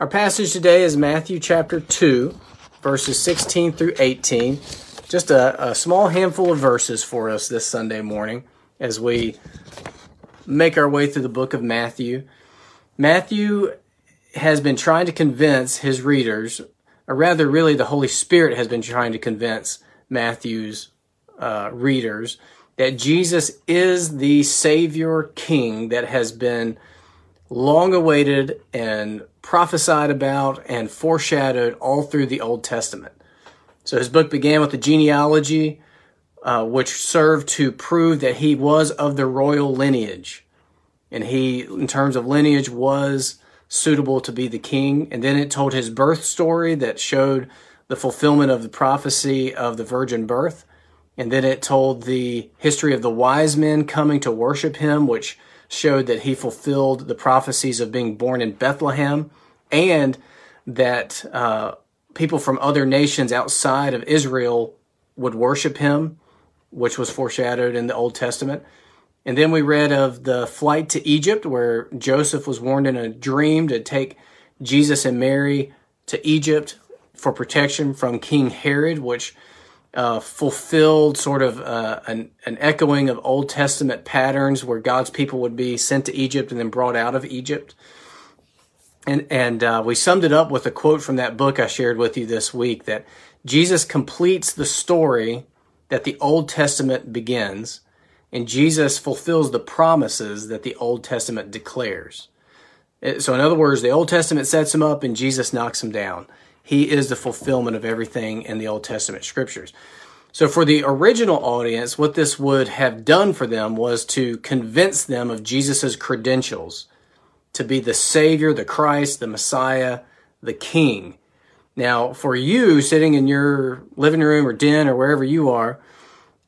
Our 0.00 0.06
passage 0.06 0.52
today 0.52 0.82
is 0.82 0.96
Matthew 0.96 1.40
chapter 1.40 1.80
2, 1.80 2.38
verses 2.82 3.20
16 3.20 3.72
through 3.72 3.94
18. 3.98 4.60
Just 5.08 5.30
a, 5.30 5.70
a, 5.70 5.74
small 5.74 6.08
handful 6.08 6.52
of 6.52 6.58
verses 6.58 7.02
for 7.02 7.28
us 7.30 7.48
this 7.48 7.66
Sunday 7.66 8.00
morning 8.00 8.44
as 8.78 9.00
we 9.00 9.36
make 10.46 10.78
our 10.78 10.88
way 10.88 11.08
through 11.08 11.22
the 11.22 11.28
book 11.28 11.52
of 11.52 11.62
Matthew. 11.62 12.28
Matthew 12.96 13.72
has 14.36 14.60
been 14.60 14.76
trying 14.76 15.06
to 15.06 15.12
convince 15.12 15.78
his 15.78 16.02
readers, 16.02 16.60
or 17.08 17.16
rather, 17.16 17.48
really, 17.48 17.74
the 17.74 17.86
Holy 17.86 18.08
Spirit 18.08 18.56
has 18.56 18.68
been 18.68 18.82
trying 18.82 19.12
to 19.12 19.18
convince 19.18 19.80
Matthew's 20.08 20.90
uh, 21.40 21.70
readers 21.72 22.38
that 22.76 22.96
Jesus 22.96 23.58
is 23.66 24.18
the 24.18 24.44
Savior 24.44 25.24
King 25.34 25.88
that 25.88 26.06
has 26.06 26.30
been 26.30 26.78
long 27.50 27.92
awaited 27.92 28.60
and 28.72 29.22
prophesied 29.48 30.10
about 30.10 30.62
and 30.66 30.90
foreshadowed 30.90 31.72
all 31.80 32.02
through 32.02 32.26
the 32.26 32.38
Old 32.38 32.62
Testament. 32.62 33.14
So 33.82 33.96
his 33.96 34.10
book 34.10 34.30
began 34.30 34.60
with 34.60 34.72
the 34.72 34.76
genealogy, 34.76 35.80
uh, 36.42 36.66
which 36.66 36.90
served 36.90 37.48
to 37.56 37.72
prove 37.72 38.20
that 38.20 38.36
he 38.36 38.54
was 38.54 38.90
of 38.90 39.16
the 39.16 39.24
royal 39.24 39.74
lineage. 39.74 40.44
And 41.10 41.24
he, 41.24 41.62
in 41.62 41.86
terms 41.86 42.14
of 42.14 42.26
lineage, 42.26 42.68
was 42.68 43.38
suitable 43.68 44.20
to 44.20 44.32
be 44.32 44.48
the 44.48 44.58
king. 44.58 45.08
And 45.10 45.24
then 45.24 45.38
it 45.38 45.50
told 45.50 45.72
his 45.72 45.88
birth 45.88 46.24
story 46.24 46.74
that 46.74 47.00
showed 47.00 47.48
the 47.86 47.96
fulfillment 47.96 48.50
of 48.50 48.62
the 48.62 48.68
prophecy 48.68 49.54
of 49.54 49.78
the 49.78 49.84
virgin 49.84 50.26
birth. 50.26 50.66
And 51.16 51.32
then 51.32 51.46
it 51.46 51.62
told 51.62 52.02
the 52.02 52.50
history 52.58 52.92
of 52.92 53.00
the 53.00 53.08
wise 53.08 53.56
men 53.56 53.86
coming 53.86 54.20
to 54.20 54.30
worship 54.30 54.76
him, 54.76 55.06
which 55.06 55.38
showed 55.68 56.06
that 56.06 56.22
he 56.22 56.34
fulfilled 56.34 57.08
the 57.08 57.14
prophecies 57.14 57.80
of 57.80 57.92
being 57.92 58.16
born 58.16 58.40
in 58.40 58.52
Bethlehem 58.52 59.30
and 59.70 60.16
that 60.66 61.24
uh, 61.32 61.74
people 62.14 62.38
from 62.38 62.58
other 62.60 62.86
nations 62.86 63.32
outside 63.32 63.94
of 63.94 64.02
Israel 64.04 64.74
would 65.16 65.34
worship 65.34 65.78
him, 65.78 66.18
which 66.70 66.98
was 66.98 67.10
foreshadowed 67.10 67.74
in 67.74 67.86
the 67.86 67.94
Old 67.94 68.14
Testament. 68.14 68.62
And 69.24 69.36
then 69.36 69.50
we 69.50 69.60
read 69.60 69.92
of 69.92 70.24
the 70.24 70.46
flight 70.46 70.88
to 70.90 71.06
Egypt, 71.06 71.44
where 71.44 71.88
Joseph 71.96 72.46
was 72.46 72.60
warned 72.60 72.86
in 72.86 72.96
a 72.96 73.08
dream 73.08 73.68
to 73.68 73.80
take 73.80 74.16
Jesus 74.62 75.04
and 75.04 75.20
Mary 75.20 75.74
to 76.06 76.26
Egypt 76.26 76.78
for 77.14 77.32
protection 77.32 77.92
from 77.92 78.20
King 78.20 78.50
Herod, 78.50 79.00
which 79.00 79.34
uh, 79.94 80.20
fulfilled 80.20 81.16
sort 81.16 81.42
of 81.42 81.60
uh, 81.60 82.00
an, 82.06 82.30
an 82.46 82.58
echoing 82.60 83.08
of 83.08 83.20
Old 83.24 83.48
Testament 83.48 84.04
patterns 84.04 84.64
where 84.64 84.78
God's 84.78 85.10
people 85.10 85.40
would 85.40 85.56
be 85.56 85.76
sent 85.76 86.06
to 86.06 86.14
Egypt 86.14 86.50
and 86.50 86.60
then 86.60 86.68
brought 86.68 86.96
out 86.96 87.14
of 87.14 87.24
Egypt. 87.24 87.74
And, 89.06 89.26
and 89.30 89.64
uh, 89.64 89.82
we 89.84 89.94
summed 89.94 90.24
it 90.24 90.32
up 90.32 90.50
with 90.50 90.66
a 90.66 90.70
quote 90.70 91.02
from 91.02 91.16
that 91.16 91.36
book 91.36 91.58
I 91.58 91.66
shared 91.66 91.96
with 91.96 92.16
you 92.16 92.26
this 92.26 92.52
week 92.52 92.84
that 92.84 93.06
Jesus 93.44 93.84
completes 93.84 94.52
the 94.52 94.66
story 94.66 95.46
that 95.88 96.04
the 96.04 96.18
Old 96.20 96.48
Testament 96.48 97.12
begins, 97.12 97.80
and 98.30 98.46
Jesus 98.46 98.98
fulfills 98.98 99.50
the 99.50 99.60
promises 99.60 100.48
that 100.48 100.62
the 100.62 100.74
Old 100.74 101.02
Testament 101.02 101.50
declares. 101.50 102.28
Uh, 103.02 103.18
so, 103.20 103.34
in 103.34 103.40
other 103.40 103.54
words, 103.54 103.80
the 103.80 103.90
Old 103.90 104.08
Testament 104.08 104.46
sets 104.46 104.74
him 104.74 104.82
up 104.82 105.02
and 105.02 105.16
Jesus 105.16 105.52
knocks 105.52 105.82
him 105.82 105.90
down. 105.90 106.26
He 106.68 106.90
is 106.90 107.08
the 107.08 107.16
fulfillment 107.16 107.76
of 107.76 107.84
everything 107.86 108.42
in 108.42 108.58
the 108.58 108.68
Old 108.68 108.84
Testament 108.84 109.24
scriptures. 109.24 109.72
So, 110.32 110.48
for 110.48 110.66
the 110.66 110.84
original 110.84 111.42
audience, 111.42 111.96
what 111.96 112.12
this 112.12 112.38
would 112.38 112.68
have 112.68 113.06
done 113.06 113.32
for 113.32 113.46
them 113.46 113.74
was 113.74 114.04
to 114.08 114.36
convince 114.36 115.02
them 115.02 115.30
of 115.30 115.42
Jesus' 115.42 115.96
credentials 115.96 116.86
to 117.54 117.64
be 117.64 117.80
the 117.80 117.94
Savior, 117.94 118.52
the 118.52 118.66
Christ, 118.66 119.18
the 119.18 119.26
Messiah, 119.26 120.00
the 120.42 120.52
King. 120.52 121.16
Now, 121.74 122.12
for 122.12 122.36
you 122.36 122.82
sitting 122.82 123.14
in 123.14 123.26
your 123.26 123.84
living 123.96 124.20
room 124.20 124.46
or 124.46 124.52
den 124.52 124.88
or 124.88 124.94
wherever 124.94 125.24
you 125.24 125.48
are, 125.48 125.80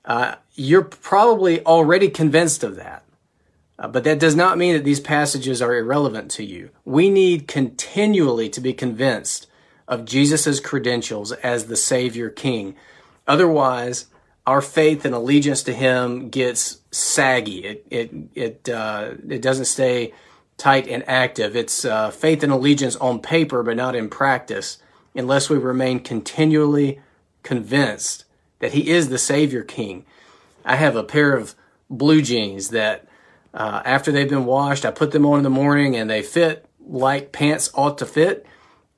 uh, 0.05 0.35
you're 0.53 0.85
probably 0.85 1.65
already 1.65 2.11
convinced 2.11 2.63
of 2.63 2.77
that. 2.77 3.07
Uh, 3.79 3.89
but 3.89 4.05
that 4.05 4.21
does 4.21 4.37
not 4.37 4.59
mean 4.59 4.75
that 4.75 4.85
these 4.85 5.01
passages 5.01 5.63
are 5.63 5.75
irrelevant 5.75 6.31
to 6.33 6.45
you. 6.45 6.69
We 6.85 7.09
need 7.09 7.49
continually 7.49 8.51
to 8.51 8.61
be 8.61 8.75
convinced 8.75 9.47
of 9.91 10.05
Jesus' 10.07 10.61
credentials 10.61 11.33
as 11.33 11.67
the 11.67 11.77
Savior 11.77 12.31
King. 12.31 12.77
Otherwise, 13.27 14.07
our 14.47 14.63
faith 14.63 15.05
and 15.05 15.15
allegiance 15.15 15.65
to 15.65 15.75
Him 15.75 16.31
gets 16.31 16.79
saggy. 16.91 17.65
It 17.65 17.87
it 17.91 18.11
it 18.35 18.69
uh, 18.69 19.15
it 19.29 19.43
doesn't 19.43 19.67
stay 19.67 20.15
tight 20.57 20.87
and 20.89 21.07
active. 21.09 21.57
It's 21.57 21.85
uh, 21.85 22.11
faith 22.11 22.43
and 22.43 22.53
allegiance 22.53 22.97
on 22.97 23.21
paper, 23.21 23.63
but 23.63 23.77
not 23.77 23.97
in 23.97 24.09
practice, 24.09 24.79
unless 25.15 25.51
we 25.51 25.59
remain 25.59 26.01
continually 26.01 27.01
convinced 27.43 28.25
that 28.61 28.73
He 28.73 28.89
is 28.89 29.09
the 29.09 29.19
Savior 29.19 29.63
King. 29.63 30.07
I 30.65 30.77
have 30.77 30.97
a 30.97 31.05
pair 31.05 31.35
of 31.35 31.55
blue 31.89 32.23
jeans 32.23 32.69
that, 32.69 33.09
uh, 33.53 33.83
after 33.85 34.13
they've 34.13 34.29
been 34.29 34.45
washed, 34.45 34.85
I 34.85 34.91
put 34.91 35.11
them 35.11 35.27
on 35.27 35.39
in 35.39 35.45
the 35.45 35.51
morning 35.51 35.97
and 35.97 36.09
they 36.09 36.23
fit 36.23 36.67
like 36.87 37.33
pants 37.33 37.71
ought 37.75 37.99
to 37.99 38.07
fit. 38.07 38.47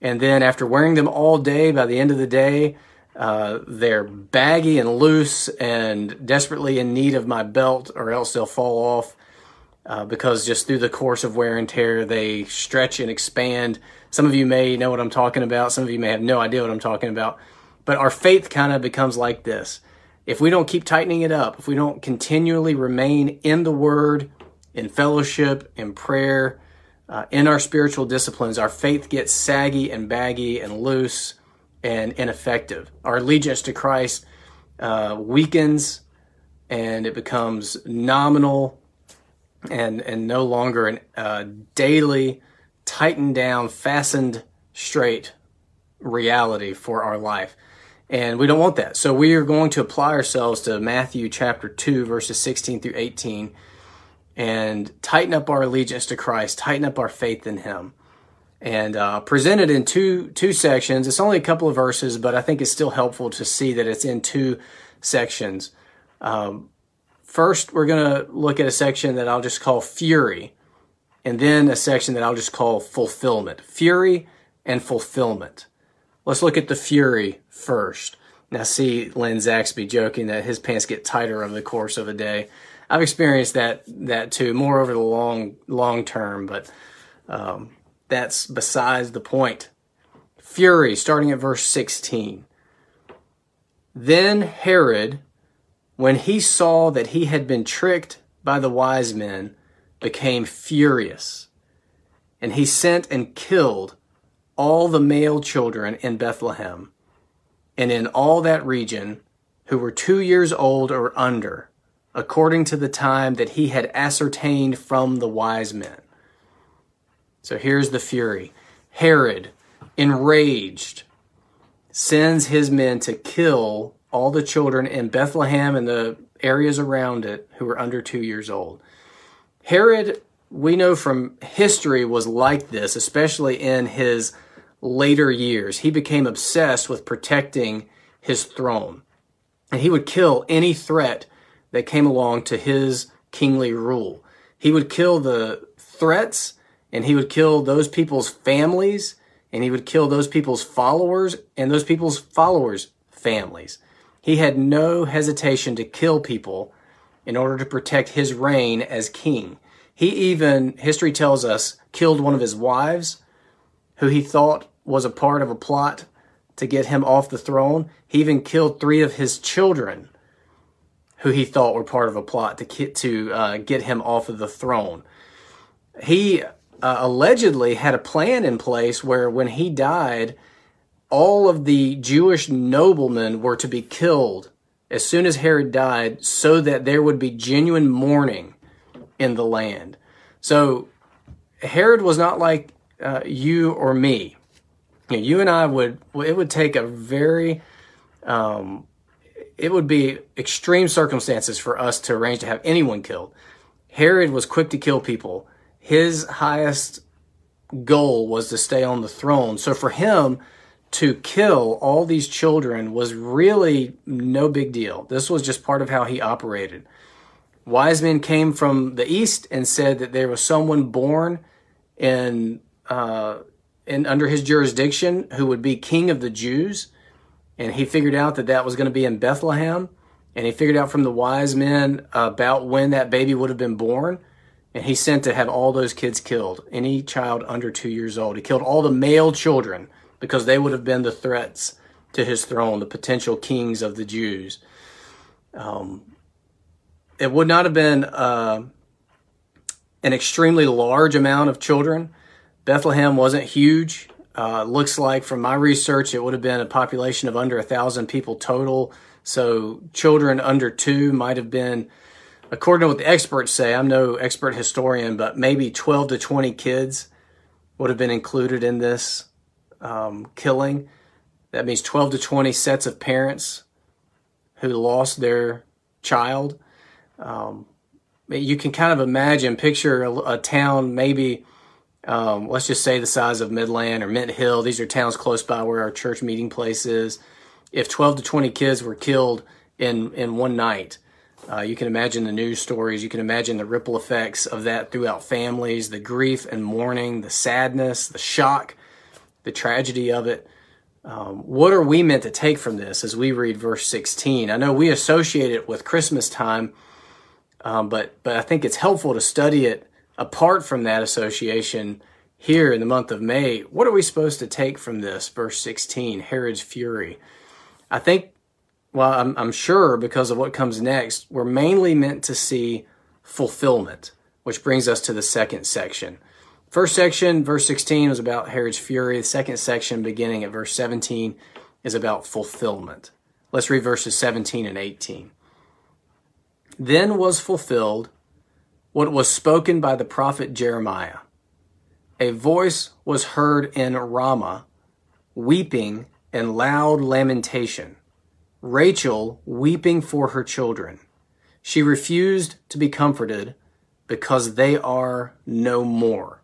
And 0.02 0.20
then 0.20 0.42
after 0.42 0.66
wearing 0.66 0.94
them 0.94 1.08
all 1.08 1.38
day, 1.38 1.70
by 1.70 1.86
the 1.86 1.98
end 1.98 2.10
of 2.10 2.18
the 2.18 2.26
day, 2.26 2.76
uh, 3.14 3.60
they're 3.66 4.04
baggy 4.04 4.78
and 4.78 4.96
loose 4.96 5.48
and 5.48 6.26
desperately 6.26 6.78
in 6.78 6.92
need 6.92 7.14
of 7.14 7.26
my 7.26 7.44
belt, 7.44 7.90
or 7.94 8.10
else 8.10 8.32
they'll 8.32 8.44
fall 8.44 8.84
off 8.84 9.16
uh, 9.86 10.04
because 10.04 10.44
just 10.44 10.66
through 10.66 10.78
the 10.78 10.88
course 10.88 11.24
of 11.24 11.36
wear 11.36 11.56
and 11.56 11.68
tear, 11.68 12.04
they 12.04 12.44
stretch 12.44 13.00
and 13.00 13.10
expand. 13.10 13.78
Some 14.10 14.26
of 14.26 14.34
you 14.34 14.44
may 14.44 14.76
know 14.76 14.90
what 14.90 15.00
I'm 15.00 15.10
talking 15.10 15.42
about. 15.42 15.72
Some 15.72 15.84
of 15.84 15.90
you 15.90 15.98
may 15.98 16.10
have 16.10 16.20
no 16.20 16.40
idea 16.40 16.62
what 16.62 16.70
I'm 16.70 16.80
talking 16.80 17.08
about. 17.08 17.38
But 17.84 17.96
our 17.96 18.10
faith 18.10 18.50
kind 18.50 18.72
of 18.72 18.82
becomes 18.82 19.16
like 19.16 19.44
this. 19.44 19.80
If 20.26 20.40
we 20.40 20.50
don't 20.50 20.68
keep 20.68 20.84
tightening 20.84 21.22
it 21.22 21.32
up, 21.32 21.58
if 21.58 21.66
we 21.66 21.74
don't 21.74 22.00
continually 22.00 22.74
remain 22.74 23.40
in 23.42 23.64
the 23.64 23.72
Word, 23.72 24.30
in 24.72 24.88
fellowship, 24.88 25.72
in 25.76 25.92
prayer, 25.94 26.60
uh, 27.12 27.26
in 27.30 27.46
our 27.46 27.58
spiritual 27.58 28.06
disciplines, 28.06 28.58
our 28.58 28.70
faith 28.70 29.10
gets 29.10 29.32
saggy 29.32 29.90
and 29.90 30.08
baggy 30.08 30.60
and 30.60 30.80
loose 30.80 31.34
and 31.82 32.12
ineffective. 32.14 32.90
Our 33.04 33.18
allegiance 33.18 33.60
to 33.62 33.74
Christ 33.74 34.24
uh, 34.78 35.18
weakens 35.20 36.00
and 36.70 37.06
it 37.06 37.14
becomes 37.14 37.76
nominal 37.84 38.80
and, 39.70 40.00
and 40.00 40.26
no 40.26 40.42
longer 40.42 40.88
a 40.88 41.00
uh, 41.14 41.44
daily, 41.74 42.40
tightened 42.86 43.34
down, 43.34 43.68
fastened 43.68 44.42
straight 44.72 45.34
reality 46.00 46.72
for 46.72 47.04
our 47.04 47.18
life. 47.18 47.54
And 48.08 48.38
we 48.38 48.46
don't 48.46 48.58
want 48.58 48.76
that. 48.76 48.96
So 48.96 49.12
we 49.12 49.34
are 49.34 49.44
going 49.44 49.68
to 49.70 49.82
apply 49.82 50.12
ourselves 50.12 50.62
to 50.62 50.80
Matthew 50.80 51.28
chapter 51.28 51.68
2, 51.68 52.06
verses 52.06 52.38
16 52.38 52.80
through 52.80 52.94
18 52.94 53.52
and 54.36 54.90
tighten 55.02 55.34
up 55.34 55.50
our 55.50 55.62
allegiance 55.62 56.06
to 56.06 56.16
Christ, 56.16 56.58
tighten 56.58 56.84
up 56.84 56.98
our 56.98 57.08
faith 57.08 57.46
in 57.46 57.58
Him, 57.58 57.94
and 58.60 58.96
uh, 58.96 59.20
present 59.20 59.60
it 59.60 59.70
in 59.70 59.84
two 59.84 60.28
two 60.30 60.52
sections. 60.52 61.06
It's 61.06 61.20
only 61.20 61.38
a 61.38 61.42
couple 61.42 61.68
of 61.68 61.74
verses, 61.74 62.18
but 62.18 62.34
I 62.34 62.42
think 62.42 62.60
it's 62.60 62.70
still 62.70 62.90
helpful 62.90 63.30
to 63.30 63.44
see 63.44 63.72
that 63.74 63.86
it's 63.86 64.04
in 64.04 64.20
two 64.20 64.58
sections. 65.00 65.72
Um, 66.20 66.70
first, 67.22 67.72
we're 67.72 67.86
going 67.86 68.04
to 68.04 68.32
look 68.32 68.60
at 68.60 68.66
a 68.66 68.70
section 68.70 69.16
that 69.16 69.28
I'll 69.28 69.40
just 69.40 69.60
call 69.60 69.80
fury, 69.80 70.54
and 71.24 71.40
then 71.40 71.68
a 71.68 71.76
section 71.76 72.14
that 72.14 72.22
I'll 72.22 72.34
just 72.34 72.52
call 72.52 72.80
fulfillment. 72.80 73.60
Fury 73.60 74.28
and 74.64 74.82
fulfillment. 74.82 75.66
Let's 76.24 76.42
look 76.42 76.56
at 76.56 76.68
the 76.68 76.76
fury 76.76 77.40
first. 77.48 78.16
Now, 78.50 78.62
see 78.64 79.10
Len 79.10 79.38
Zaxby 79.38 79.88
joking 79.88 80.26
that 80.26 80.44
his 80.44 80.58
pants 80.58 80.86
get 80.86 81.04
tighter 81.04 81.42
over 81.42 81.54
the 81.54 81.62
course 81.62 81.96
of 81.96 82.06
a 82.06 82.14
day. 82.14 82.48
I've 82.92 83.00
experienced 83.00 83.54
that 83.54 83.84
that 83.86 84.30
too, 84.30 84.52
more 84.52 84.78
over 84.78 84.92
the 84.92 84.98
long 84.98 85.56
long 85.66 86.04
term, 86.04 86.44
but 86.44 86.70
um, 87.26 87.70
that's 88.08 88.46
besides 88.46 89.12
the 89.12 89.20
point. 89.20 89.70
Fury, 90.38 90.94
starting 90.94 91.30
at 91.30 91.38
verse 91.38 91.62
16. 91.62 92.44
Then 93.94 94.42
Herod, 94.42 95.20
when 95.96 96.16
he 96.16 96.38
saw 96.38 96.90
that 96.90 97.08
he 97.08 97.24
had 97.24 97.46
been 97.46 97.64
tricked 97.64 98.18
by 98.44 98.58
the 98.58 98.68
wise 98.68 99.14
men, 99.14 99.56
became 99.98 100.44
furious, 100.44 101.48
and 102.42 102.52
he 102.52 102.66
sent 102.66 103.10
and 103.10 103.34
killed 103.34 103.96
all 104.54 104.88
the 104.88 105.00
male 105.00 105.40
children 105.40 105.94
in 106.02 106.18
Bethlehem 106.18 106.92
and 107.78 107.90
in 107.90 108.06
all 108.08 108.42
that 108.42 108.66
region 108.66 109.22
who 109.66 109.78
were 109.78 109.90
two 109.90 110.20
years 110.20 110.52
old 110.52 110.90
or 110.90 111.18
under 111.18 111.70
according 112.14 112.64
to 112.64 112.76
the 112.76 112.88
time 112.88 113.34
that 113.34 113.50
he 113.50 113.68
had 113.68 113.90
ascertained 113.94 114.78
from 114.78 115.16
the 115.16 115.28
wise 115.28 115.72
men. 115.72 116.00
So 117.42 117.58
here's 117.58 117.90
the 117.90 117.98
fury. 117.98 118.52
Herod, 118.90 119.50
enraged, 119.96 121.04
sends 121.90 122.46
his 122.46 122.70
men 122.70 123.00
to 123.00 123.14
kill 123.14 123.94
all 124.10 124.30
the 124.30 124.42
children 124.42 124.86
in 124.86 125.08
Bethlehem 125.08 125.74
and 125.74 125.88
the 125.88 126.16
areas 126.42 126.78
around 126.78 127.24
it 127.24 127.48
who 127.56 127.64
were 127.64 127.78
under 127.78 128.02
two 128.02 128.22
years 128.22 128.50
old. 128.50 128.80
Herod 129.64 130.20
we 130.52 130.76
know 130.76 130.94
from 130.94 131.38
history 131.42 132.04
was 132.04 132.26
like 132.26 132.68
this, 132.68 132.94
especially 132.94 133.56
in 133.56 133.86
his 133.86 134.32
later 134.82 135.30
years. 135.30 135.78
He 135.78 135.90
became 135.90 136.26
obsessed 136.26 136.88
with 136.88 137.06
protecting 137.06 137.88
his 138.20 138.44
throne. 138.44 139.02
And 139.72 139.80
he 139.80 139.88
would 139.88 140.04
kill 140.04 140.44
any 140.48 140.74
threat 140.74 141.24
that 141.72 141.86
came 141.86 142.06
along 142.06 142.44
to 142.44 142.56
his 142.56 143.08
kingly 143.32 143.72
rule. 143.72 144.24
He 144.56 144.70
would 144.70 144.88
kill 144.88 145.18
the 145.18 145.66
threats 145.76 146.54
and 146.92 147.04
he 147.04 147.14
would 147.14 147.28
kill 147.28 147.62
those 147.62 147.88
people's 147.88 148.28
families 148.28 149.16
and 149.52 149.64
he 149.64 149.70
would 149.70 149.86
kill 149.86 150.06
those 150.06 150.28
people's 150.28 150.62
followers 150.62 151.36
and 151.56 151.70
those 151.70 151.84
people's 151.84 152.18
followers' 152.18 152.92
families. 153.10 153.78
He 154.20 154.36
had 154.36 154.56
no 154.56 155.04
hesitation 155.04 155.74
to 155.76 155.84
kill 155.84 156.20
people 156.20 156.72
in 157.26 157.36
order 157.36 157.58
to 157.58 157.66
protect 157.66 158.10
his 158.10 158.34
reign 158.34 158.80
as 158.82 159.08
king. 159.08 159.58
He 159.94 160.08
even, 160.08 160.76
history 160.78 161.12
tells 161.12 161.44
us, 161.44 161.76
killed 161.92 162.20
one 162.20 162.34
of 162.34 162.40
his 162.40 162.54
wives 162.54 163.22
who 163.96 164.06
he 164.06 164.22
thought 164.22 164.68
was 164.84 165.04
a 165.04 165.10
part 165.10 165.42
of 165.42 165.50
a 165.50 165.54
plot 165.54 166.04
to 166.56 166.66
get 166.66 166.86
him 166.86 167.04
off 167.04 167.28
the 167.28 167.38
throne. 167.38 167.90
He 168.06 168.20
even 168.20 168.42
killed 168.42 168.80
three 168.80 169.00
of 169.00 169.14
his 169.14 169.38
children 169.38 170.08
who 171.22 171.30
he 171.30 171.44
thought 171.44 171.74
were 171.74 171.84
part 171.84 172.08
of 172.08 172.16
a 172.16 172.22
plot 172.22 172.58
to 172.58 172.64
get, 172.64 172.96
to 172.96 173.32
uh, 173.32 173.56
get 173.56 173.82
him 173.82 174.02
off 174.02 174.28
of 174.28 174.38
the 174.38 174.48
throne. 174.48 175.04
He 176.02 176.42
uh, 176.42 176.48
allegedly 176.82 177.74
had 177.74 177.94
a 177.94 177.98
plan 177.98 178.44
in 178.44 178.58
place 178.58 179.04
where 179.04 179.30
when 179.30 179.46
he 179.46 179.70
died, 179.70 180.36
all 181.10 181.48
of 181.48 181.64
the 181.64 181.94
Jewish 181.96 182.48
noblemen 182.48 183.40
were 183.40 183.56
to 183.56 183.68
be 183.68 183.82
killed 183.82 184.50
as 184.90 185.06
soon 185.06 185.24
as 185.24 185.36
Herod 185.36 185.70
died 185.70 186.24
so 186.24 186.60
that 186.60 186.84
there 186.84 187.02
would 187.02 187.20
be 187.20 187.30
genuine 187.30 187.88
mourning 187.88 188.54
in 189.18 189.36
the 189.36 189.44
land. 189.44 189.96
So 190.40 190.88
Herod 191.62 192.02
was 192.02 192.18
not 192.18 192.40
like 192.40 192.70
uh, 193.00 193.20
you 193.24 193.70
or 193.70 193.94
me. 193.94 194.36
You, 195.08 195.16
know, 195.16 195.22
you, 195.22 195.40
and 195.40 195.48
I 195.48 195.66
would, 195.66 195.98
it 196.14 196.36
would 196.36 196.50
take 196.50 196.74
a 196.74 196.86
very, 196.86 197.62
um, 198.24 198.88
it 199.58 199.72
would 199.72 199.86
be 199.86 200.18
extreme 200.36 200.88
circumstances 200.88 201.58
for 201.58 201.78
us 201.78 202.00
to 202.00 202.14
arrange 202.14 202.40
to 202.40 202.46
have 202.46 202.60
anyone 202.64 203.02
killed. 203.02 203.32
Herod 203.90 204.30
was 204.30 204.46
quick 204.46 204.70
to 204.70 204.78
kill 204.78 205.00
people 205.00 205.46
his 205.82 206.24
highest 206.24 207.00
goal 207.84 208.28
was 208.28 208.48
to 208.50 208.56
stay 208.56 208.84
on 208.84 209.00
the 209.00 209.08
throne. 209.08 209.58
So 209.58 209.74
for 209.74 209.90
him 209.90 210.38
to 210.92 211.14
kill 211.14 211.72
all 211.82 212.04
these 212.04 212.28
children 212.28 212.92
was 212.92 213.14
really 213.14 213.94
no 214.06 214.48
big 214.48 214.70
deal. 214.70 215.02
This 215.04 215.28
was 215.28 215.42
just 215.42 215.64
part 215.64 215.82
of 215.82 215.90
how 215.90 216.04
he 216.04 216.20
operated. 216.20 216.86
Wise 217.66 218.00
men 218.00 218.20
came 218.20 218.52
from 218.52 218.94
the 218.94 219.10
east 219.10 219.48
and 219.50 219.66
said 219.66 219.98
that 219.98 220.12
there 220.12 220.28
was 220.28 220.40
someone 220.40 220.84
born 220.84 221.40
in 221.96 222.60
uh, 222.88 223.38
in 223.84 224.06
under 224.06 224.28
his 224.28 224.44
jurisdiction 224.44 225.26
who 225.32 225.46
would 225.46 225.62
be 225.62 225.74
king 225.76 226.10
of 226.10 226.20
the 226.20 226.30
Jews, 226.30 226.88
and 227.58 227.74
he 227.74 227.84
figured 227.84 228.14
out 228.14 228.34
that 228.36 228.46
that 228.46 228.64
was 228.64 228.76
going 228.76 228.86
to 228.86 228.90
be 228.90 229.04
in 229.04 229.18
Bethlehem, 229.18 229.88
and 230.34 230.46
he 230.46 230.52
figured 230.52 230.76
out 230.76 230.90
from 230.90 231.02
the 231.02 231.12
wise 231.12 231.54
men 231.54 232.06
about 232.12 232.66
when 232.66 232.90
that 232.90 233.10
baby 233.10 233.34
would 233.34 233.50
have 233.50 233.58
been 233.58 233.76
born 233.76 234.18
and 234.74 234.84
he 234.84 234.94
sent 234.94 235.24
to 235.24 235.34
have 235.34 235.48
all 235.48 235.72
those 235.72 235.92
kids 235.92 236.20
killed, 236.20 236.64
any 236.70 237.02
child 237.02 237.44
under 237.46 237.70
two 237.70 237.90
years 237.90 238.16
old. 238.16 238.36
He 238.36 238.42
killed 238.42 238.62
all 238.62 238.82
the 238.82 238.90
male 238.90 239.32
children 239.32 239.88
because 240.18 240.46
they 240.46 240.58
would 240.58 240.72
have 240.72 240.84
been 240.84 241.02
the 241.02 241.12
threats 241.12 241.74
to 242.12 242.24
his 242.24 242.44
throne, 242.44 242.80
the 242.80 242.86
potential 242.86 243.36
kings 243.36 243.82
of 243.82 243.96
the 243.96 244.04
Jews. 244.04 244.58
Um, 245.54 246.02
it 247.18 247.32
would 247.32 247.48
not 247.48 247.66
have 247.66 247.74
been 247.74 248.04
uh, 248.04 248.62
an 250.02 250.12
extremely 250.12 250.66
large 250.66 251.14
amount 251.14 251.50
of 251.50 251.60
children. 251.60 252.10
Bethlehem 252.64 253.16
wasn't 253.16 253.44
huge. 253.44 254.08
Uh, 254.36 254.64
looks 254.64 254.98
like 254.98 255.24
from 255.24 255.40
my 255.40 255.54
research, 255.54 256.14
it 256.14 256.22
would 256.22 256.32
have 256.32 256.42
been 256.42 256.60
a 256.60 256.66
population 256.66 257.28
of 257.28 257.36
under 257.36 257.58
a 257.58 257.62
thousand 257.62 258.06
people 258.06 258.34
total. 258.36 258.92
So 259.22 259.80
children 259.92 260.40
under 260.40 260.70
two 260.70 261.12
might 261.12 261.36
have 261.36 261.50
been 261.50 261.88
according 262.52 262.84
to 262.84 262.88
what 262.88 262.98
the 262.98 263.08
experts 263.08 263.50
say, 263.50 263.74
I'm 263.74 263.88
no 263.88 264.14
expert 264.16 264.54
historian, 264.54 265.16
but 265.16 265.38
maybe 265.38 265.70
12 265.70 266.08
to 266.08 266.18
20 266.18 266.52
kids 266.52 267.08
would 267.78 267.90
have 267.90 267.98
been 267.98 268.10
included 268.10 268.62
in 268.62 268.78
this 268.78 269.24
um, 269.80 270.30
killing. 270.36 270.88
That 271.50 271.64
means 271.66 271.82
12 271.82 272.12
to 272.12 272.18
20 272.18 272.52
sets 272.52 272.86
of 272.86 273.00
parents 273.00 273.64
who 274.56 274.68
lost 274.68 275.20
their 275.20 275.64
child. 276.02 276.58
Um, 277.18 277.66
you 278.28 278.56
can 278.56 278.70
kind 278.70 278.92
of 278.92 279.00
imagine, 279.00 279.56
picture 279.56 280.04
a, 280.04 280.14
a 280.34 280.38
town, 280.38 280.94
maybe, 280.94 281.44
um, 282.06 282.48
let's 282.48 282.66
just 282.66 282.82
say 282.82 282.98
the 282.98 283.06
size 283.06 283.40
of 283.40 283.52
Midland 283.52 284.02
or 284.02 284.08
Mint 284.08 284.32
Hill. 284.32 284.62
These 284.62 284.80
are 284.80 284.86
towns 284.86 285.16
close 285.16 285.42
by 285.42 285.62
where 285.62 285.80
our 285.80 285.90
church 285.90 286.22
meeting 286.22 286.50
place 286.50 286.84
is. 286.84 287.18
If 287.70 287.88
12 287.88 288.16
to 288.16 288.22
20 288.22 288.50
kids 288.50 288.82
were 288.82 288.94
killed 288.94 289.42
in, 289.78 290.12
in 290.14 290.36
one 290.36 290.56
night, 290.56 290.98
uh, 291.50 291.60
you 291.60 291.74
can 291.76 291.86
imagine 291.86 292.24
the 292.24 292.32
news 292.32 292.60
stories. 292.60 293.02
You 293.02 293.08
can 293.08 293.20
imagine 293.20 293.56
the 293.56 293.64
ripple 293.64 293.96
effects 293.96 294.46
of 294.46 294.64
that 294.64 294.90
throughout 294.92 295.24
families, 295.24 295.90
the 295.90 295.98
grief 295.98 296.46
and 296.46 296.64
mourning, 296.64 297.20
the 297.20 297.30
sadness, 297.30 298.08
the 298.08 298.18
shock, 298.18 298.76
the 299.44 299.52
tragedy 299.52 300.12
of 300.12 300.26
it. 300.26 300.46
Um, 301.04 301.38
what 301.46 301.72
are 301.72 301.82
we 301.82 302.02
meant 302.04 302.22
to 302.22 302.30
take 302.30 302.58
from 302.58 302.76
this 302.76 303.02
as 303.02 303.16
we 303.16 303.32
read 303.32 303.56
verse 303.56 303.86
16? 303.86 304.50
I 304.50 304.56
know 304.56 304.72
we 304.72 304.88
associate 304.88 305.50
it 305.50 305.66
with 305.66 305.84
Christmas 305.84 306.30
time, 306.30 306.72
um, 307.64 307.88
but 307.88 308.22
but 308.22 308.36
I 308.36 308.42
think 308.42 308.64
it's 308.64 308.76
helpful 308.76 309.14
to 309.14 309.20
study 309.20 309.66
it 309.66 309.88
apart 310.22 310.64
from 310.64 310.84
that 310.84 311.02
association 311.02 312.00
here 312.38 312.72
in 312.72 312.78
the 312.78 312.86
month 312.86 313.10
of 313.10 313.20
May. 313.20 313.60
What 313.62 313.88
are 313.88 313.92
we 313.92 314.02
supposed 314.02 314.38
to 314.38 314.46
take 314.46 314.78
from 314.78 315.00
this? 315.00 315.28
Verse 315.28 315.58
16, 315.60 316.20
Herod's 316.20 316.60
fury. 316.60 317.18
I 317.90 317.98
think 317.98 318.30
well, 318.92 319.12
I'm, 319.12 319.36
I'm 319.38 319.52
sure 319.52 319.96
because 319.96 320.30
of 320.30 320.38
what 320.38 320.52
comes 320.52 320.80
next, 320.80 321.26
we're 321.30 321.44
mainly 321.44 321.94
meant 321.94 322.22
to 322.24 322.34
see 322.34 322.86
fulfillment, 323.22 324.12
which 324.42 324.62
brings 324.62 324.86
us 324.86 325.00
to 325.02 325.12
the 325.12 325.22
second 325.22 325.66
section. 325.66 326.18
First 326.68 326.94
section, 326.94 327.44
verse 327.44 327.66
16, 327.66 328.10
was 328.10 328.18
about 328.18 328.50
Herod's 328.50 328.78
fury. 328.78 329.18
The 329.18 329.24
second 329.24 329.56
section, 329.56 330.02
beginning 330.02 330.44
at 330.44 330.52
verse 330.52 330.72
17, 330.72 331.36
is 331.84 331.94
about 331.94 332.26
fulfillment. 332.26 333.10
Let's 333.50 333.70
read 333.70 333.82
verses 333.82 334.16
17 334.16 334.66
and 334.66 334.78
18. 334.78 335.30
Then 336.78 337.18
was 337.18 337.40
fulfilled 337.40 338.08
what 338.92 339.12
was 339.12 339.28
spoken 339.28 339.80
by 339.80 339.96
the 339.96 340.04
prophet 340.04 340.54
Jeremiah. 340.54 341.18
A 342.20 342.30
voice 342.30 342.90
was 343.04 343.24
heard 343.24 343.72
in 343.76 343.96
Ramah, 343.96 344.66
weeping 345.34 346.06
and 346.32 346.56
loud 346.56 347.00
lamentation 347.00 347.96
Rachel 348.62 349.42
weeping 349.44 350.00
for 350.00 350.28
her 350.28 350.44
children. 350.44 351.00
She 351.62 351.82
refused 351.82 352.54
to 352.68 352.78
be 352.78 352.88
comforted 352.88 353.56
because 354.06 354.54
they 354.54 354.76
are 354.76 355.34
no 355.44 355.84
more. 355.84 356.42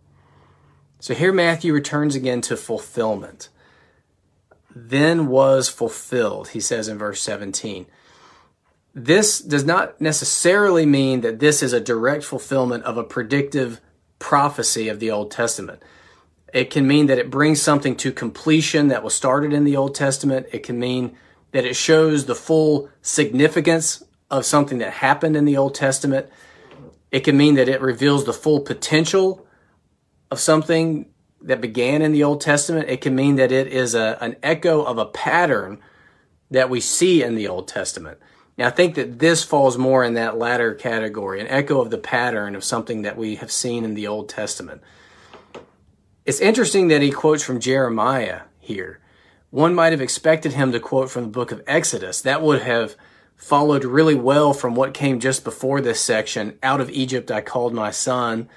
So 0.98 1.14
here 1.14 1.32
Matthew 1.32 1.72
returns 1.72 2.16
again 2.16 2.40
to 2.42 2.56
fulfillment. 2.56 3.50
Then 4.74 5.28
was 5.28 5.68
fulfilled, 5.68 6.48
he 6.48 6.60
says 6.60 6.88
in 6.88 6.98
verse 6.98 7.22
17. 7.22 7.86
This 8.98 9.38
does 9.38 9.64
not 9.64 10.00
necessarily 10.00 10.84
mean 10.84 11.20
that 11.20 11.38
this 11.38 11.62
is 11.62 11.72
a 11.72 11.80
direct 11.80 12.24
fulfillment 12.24 12.82
of 12.82 12.96
a 12.96 13.04
predictive 13.04 13.80
prophecy 14.18 14.88
of 14.88 14.98
the 14.98 15.08
Old 15.08 15.30
Testament. 15.30 15.80
It 16.52 16.70
can 16.70 16.84
mean 16.84 17.06
that 17.06 17.18
it 17.18 17.30
brings 17.30 17.62
something 17.62 17.94
to 17.98 18.10
completion 18.10 18.88
that 18.88 19.04
was 19.04 19.14
started 19.14 19.52
in 19.52 19.62
the 19.62 19.76
Old 19.76 19.94
Testament. 19.94 20.48
It 20.52 20.64
can 20.64 20.80
mean 20.80 21.16
that 21.52 21.64
it 21.64 21.76
shows 21.76 22.26
the 22.26 22.34
full 22.34 22.88
significance 23.00 24.02
of 24.32 24.44
something 24.44 24.78
that 24.78 24.94
happened 24.94 25.36
in 25.36 25.44
the 25.44 25.56
Old 25.56 25.76
Testament. 25.76 26.26
It 27.12 27.20
can 27.20 27.36
mean 27.36 27.54
that 27.54 27.68
it 27.68 27.80
reveals 27.80 28.24
the 28.24 28.32
full 28.32 28.60
potential 28.60 29.46
of 30.28 30.40
something 30.40 31.06
that 31.42 31.60
began 31.60 32.02
in 32.02 32.10
the 32.10 32.24
Old 32.24 32.40
Testament. 32.40 32.88
It 32.88 33.00
can 33.00 33.14
mean 33.14 33.36
that 33.36 33.52
it 33.52 33.68
is 33.68 33.94
a, 33.94 34.18
an 34.20 34.34
echo 34.42 34.82
of 34.82 34.98
a 34.98 35.06
pattern 35.06 35.78
that 36.50 36.68
we 36.68 36.80
see 36.80 37.22
in 37.22 37.36
the 37.36 37.46
Old 37.46 37.68
Testament. 37.68 38.18
Now, 38.58 38.66
I 38.66 38.70
think 38.70 38.96
that 38.96 39.20
this 39.20 39.44
falls 39.44 39.78
more 39.78 40.02
in 40.04 40.14
that 40.14 40.36
latter 40.36 40.74
category, 40.74 41.40
an 41.40 41.46
echo 41.46 41.80
of 41.80 41.90
the 41.90 41.98
pattern 41.98 42.56
of 42.56 42.64
something 42.64 43.02
that 43.02 43.16
we 43.16 43.36
have 43.36 43.52
seen 43.52 43.84
in 43.84 43.94
the 43.94 44.08
Old 44.08 44.28
Testament. 44.28 44.82
It's 46.26 46.40
interesting 46.40 46.88
that 46.88 47.00
he 47.00 47.12
quotes 47.12 47.42
from 47.42 47.60
Jeremiah 47.60 48.42
here 48.58 49.00
one 49.50 49.74
might 49.74 49.92
have 49.92 50.02
expected 50.02 50.52
him 50.52 50.72
to 50.72 50.80
quote 50.80 51.10
from 51.10 51.22
the 51.22 51.30
book 51.30 51.52
of 51.52 51.62
Exodus. 51.66 52.20
That 52.20 52.42
would 52.42 52.62
have 52.62 52.96
followed 53.36 53.84
really 53.84 54.14
well 54.14 54.52
from 54.52 54.74
what 54.74 54.92
came 54.92 55.20
just 55.20 55.42
before 55.42 55.80
this 55.80 56.00
section. 56.00 56.58
Out 56.62 56.80
of 56.80 56.90
Egypt 56.90 57.30
I 57.30 57.40
called 57.40 57.72
my 57.72 57.90
son. 57.90 58.48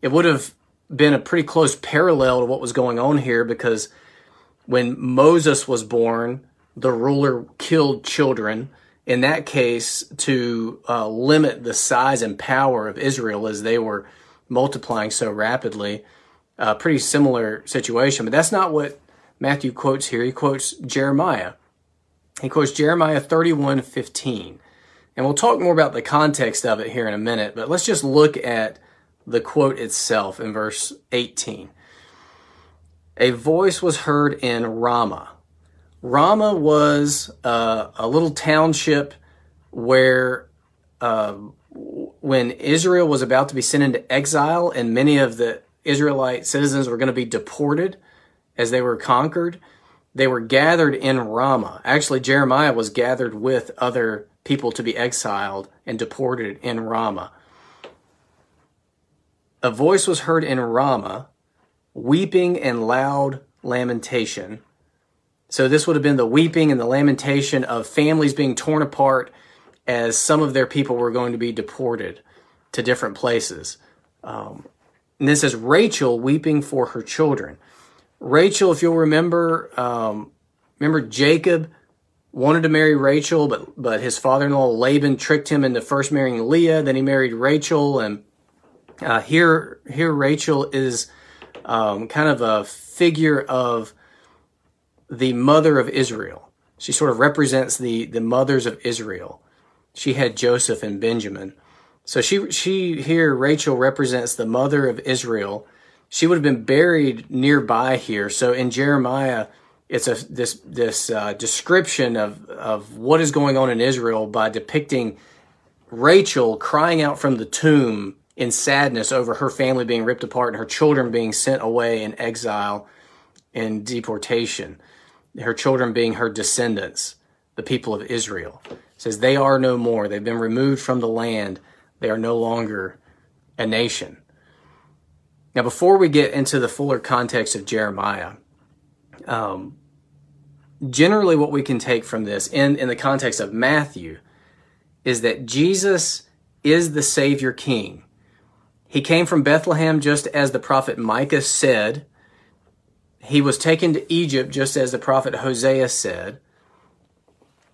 It 0.00 0.10
would 0.10 0.24
have 0.24 0.54
been 0.94 1.14
a 1.14 1.20
pretty 1.20 1.46
close 1.46 1.76
parallel 1.76 2.40
to 2.40 2.46
what 2.46 2.60
was 2.60 2.72
going 2.72 2.98
on 2.98 3.18
here 3.18 3.44
because 3.44 3.88
when 4.66 4.98
Moses 4.98 5.68
was 5.68 5.84
born, 5.84 6.44
the 6.76 6.92
ruler 6.92 7.44
killed 7.58 8.04
children. 8.04 8.70
In 9.04 9.20
that 9.22 9.46
case, 9.46 10.04
to 10.18 10.80
uh, 10.88 11.08
limit 11.08 11.64
the 11.64 11.74
size 11.74 12.22
and 12.22 12.38
power 12.38 12.86
of 12.88 12.98
Israel 12.98 13.48
as 13.48 13.62
they 13.62 13.78
were 13.78 14.06
multiplying 14.48 15.10
so 15.10 15.30
rapidly. 15.30 16.04
A 16.58 16.74
pretty 16.74 16.98
similar 16.98 17.66
situation, 17.66 18.24
but 18.26 18.30
that's 18.32 18.52
not 18.52 18.72
what 18.72 19.00
Matthew 19.40 19.72
quotes 19.72 20.06
here. 20.06 20.22
He 20.22 20.30
quotes 20.30 20.72
Jeremiah. 20.74 21.54
He 22.40 22.48
quotes 22.48 22.70
Jeremiah 22.70 23.20
31 23.20 23.82
15. 23.82 24.60
And 25.16 25.26
we'll 25.26 25.34
talk 25.34 25.60
more 25.60 25.72
about 25.72 25.92
the 25.92 26.02
context 26.02 26.64
of 26.64 26.80
it 26.80 26.92
here 26.92 27.06
in 27.06 27.14
a 27.14 27.18
minute, 27.18 27.54
but 27.54 27.68
let's 27.68 27.84
just 27.84 28.04
look 28.04 28.36
at 28.38 28.78
the 29.26 29.40
quote 29.40 29.78
itself 29.78 30.40
in 30.40 30.52
verse 30.52 30.92
18. 31.10 31.70
A 33.18 33.30
voice 33.30 33.82
was 33.82 33.98
heard 33.98 34.34
in 34.42 34.64
Ramah. 34.64 35.30
Ramah 36.02 36.54
was 36.54 37.30
uh, 37.44 37.92
a 37.96 38.08
little 38.08 38.32
township 38.32 39.14
where 39.70 40.48
uh, 41.00 41.34
when 41.70 42.50
Israel 42.50 43.06
was 43.06 43.22
about 43.22 43.48
to 43.48 43.54
be 43.54 43.62
sent 43.62 43.84
into 43.84 44.12
exile 44.12 44.70
and 44.70 44.92
many 44.92 45.18
of 45.18 45.36
the 45.36 45.62
Israelite 45.84 46.46
citizens 46.46 46.88
were 46.88 46.96
going 46.96 47.06
to 47.06 47.12
be 47.12 47.24
deported 47.24 47.96
as 48.58 48.70
they 48.70 48.82
were 48.82 48.96
conquered, 48.96 49.60
they 50.14 50.26
were 50.26 50.40
gathered 50.40 50.94
in 50.94 51.20
Ramah. 51.20 51.80
Actually, 51.84 52.20
Jeremiah 52.20 52.72
was 52.72 52.90
gathered 52.90 53.34
with 53.34 53.70
other 53.78 54.26
people 54.44 54.72
to 54.72 54.82
be 54.82 54.96
exiled 54.96 55.68
and 55.86 55.98
deported 55.98 56.58
in 56.62 56.80
Ramah. 56.80 57.32
A 59.62 59.70
voice 59.70 60.08
was 60.08 60.20
heard 60.20 60.42
in 60.42 60.58
Ramah, 60.58 61.28
weeping 61.94 62.58
and 62.58 62.86
loud 62.86 63.40
lamentation. 63.62 64.60
So, 65.52 65.68
this 65.68 65.86
would 65.86 65.96
have 65.96 66.02
been 66.02 66.16
the 66.16 66.24
weeping 66.24 66.72
and 66.72 66.80
the 66.80 66.86
lamentation 66.86 67.62
of 67.62 67.86
families 67.86 68.32
being 68.32 68.54
torn 68.54 68.80
apart 68.80 69.30
as 69.86 70.16
some 70.16 70.40
of 70.40 70.54
their 70.54 70.66
people 70.66 70.96
were 70.96 71.10
going 71.10 71.32
to 71.32 71.38
be 71.38 71.52
deported 71.52 72.22
to 72.72 72.82
different 72.82 73.16
places. 73.16 73.76
Um, 74.24 74.64
and 75.18 75.28
this 75.28 75.44
is 75.44 75.54
Rachel 75.54 76.18
weeping 76.18 76.62
for 76.62 76.86
her 76.86 77.02
children. 77.02 77.58
Rachel, 78.18 78.72
if 78.72 78.80
you'll 78.80 78.96
remember, 78.96 79.68
um, 79.78 80.32
remember 80.78 81.02
Jacob 81.02 81.70
wanted 82.32 82.62
to 82.62 82.70
marry 82.70 82.96
Rachel, 82.96 83.46
but 83.46 83.74
but 83.76 84.00
his 84.00 84.16
father-in-law 84.16 84.70
Laban 84.70 85.18
tricked 85.18 85.50
him 85.50 85.64
into 85.64 85.82
first 85.82 86.12
marrying 86.12 86.48
Leah. 86.48 86.82
Then 86.82 86.96
he 86.96 87.02
married 87.02 87.34
Rachel, 87.34 88.00
and 88.00 88.24
uh, 89.02 89.20
here 89.20 89.80
here 89.92 90.12
Rachel 90.12 90.70
is 90.72 91.10
um, 91.66 92.08
kind 92.08 92.30
of 92.30 92.40
a 92.40 92.64
figure 92.64 93.42
of 93.42 93.92
the 95.12 95.34
mother 95.34 95.78
of 95.78 95.90
Israel. 95.90 96.50
She 96.78 96.90
sort 96.90 97.10
of 97.10 97.18
represents 97.18 97.76
the 97.76 98.06
the 98.06 98.20
mothers 98.20 98.64
of 98.64 98.80
Israel. 98.82 99.42
She 99.94 100.14
had 100.14 100.36
Joseph 100.36 100.82
and 100.82 101.00
Benjamin. 101.00 101.52
So 102.04 102.22
she 102.22 102.50
she 102.50 103.02
here 103.02 103.34
Rachel 103.34 103.76
represents 103.76 104.34
the 104.34 104.46
mother 104.46 104.88
of 104.88 104.98
Israel. 105.00 105.66
She 106.08 106.26
would 106.26 106.36
have 106.36 106.42
been 106.42 106.64
buried 106.64 107.30
nearby 107.30 107.98
here. 107.98 108.30
So 108.30 108.52
in 108.52 108.70
Jeremiah 108.70 109.48
it's 109.90 110.08
a 110.08 110.14
this 110.32 110.54
this 110.64 111.10
uh, 111.10 111.34
description 111.34 112.16
of 112.16 112.48
of 112.48 112.96
what 112.96 113.20
is 113.20 113.30
going 113.30 113.58
on 113.58 113.68
in 113.68 113.82
Israel 113.82 114.26
by 114.26 114.48
depicting 114.48 115.18
Rachel 115.90 116.56
crying 116.56 117.02
out 117.02 117.18
from 117.18 117.36
the 117.36 117.44
tomb 117.44 118.16
in 118.34 118.50
sadness 118.50 119.12
over 119.12 119.34
her 119.34 119.50
family 119.50 119.84
being 119.84 120.04
ripped 120.04 120.24
apart 120.24 120.54
and 120.54 120.56
her 120.56 120.64
children 120.64 121.10
being 121.10 121.34
sent 121.34 121.60
away 121.60 122.02
in 122.02 122.18
exile 122.18 122.88
and 123.52 123.84
deportation. 123.84 124.80
Her 125.40 125.54
children 125.54 125.92
being 125.92 126.14
her 126.14 126.28
descendants, 126.28 127.16
the 127.56 127.62
people 127.62 127.94
of 127.94 128.02
Israel. 128.02 128.62
It 128.70 128.78
says 128.96 129.18
they 129.18 129.36
are 129.36 129.58
no 129.58 129.78
more. 129.78 130.08
They've 130.08 130.22
been 130.22 130.38
removed 130.38 130.82
from 130.82 131.00
the 131.00 131.08
land. 131.08 131.60
They 132.00 132.10
are 132.10 132.18
no 132.18 132.36
longer 132.36 132.98
a 133.58 133.66
nation. 133.66 134.18
Now, 135.54 135.62
before 135.62 135.98
we 135.98 136.08
get 136.08 136.32
into 136.32 136.58
the 136.58 136.68
fuller 136.68 136.98
context 136.98 137.54
of 137.54 137.66
Jeremiah, 137.66 138.34
um, 139.26 139.76
generally 140.88 141.36
what 141.36 141.52
we 141.52 141.62
can 141.62 141.78
take 141.78 142.04
from 142.04 142.24
this 142.24 142.48
in, 142.48 142.76
in 142.76 142.88
the 142.88 142.96
context 142.96 143.40
of 143.40 143.52
Matthew 143.52 144.18
is 145.04 145.20
that 145.20 145.46
Jesus 145.46 146.22
is 146.62 146.92
the 146.92 147.02
Savior 147.02 147.52
King. 147.52 148.04
He 148.88 149.00
came 149.00 149.26
from 149.26 149.42
Bethlehem 149.42 150.00
just 150.00 150.26
as 150.28 150.50
the 150.50 150.58
prophet 150.58 150.98
Micah 150.98 151.42
said. 151.42 152.06
He 153.22 153.40
was 153.40 153.56
taken 153.56 153.92
to 153.94 154.12
Egypt 154.12 154.50
just 154.50 154.76
as 154.76 154.92
the 154.92 154.98
prophet 154.98 155.36
Hosea 155.36 155.88
said. 155.88 156.40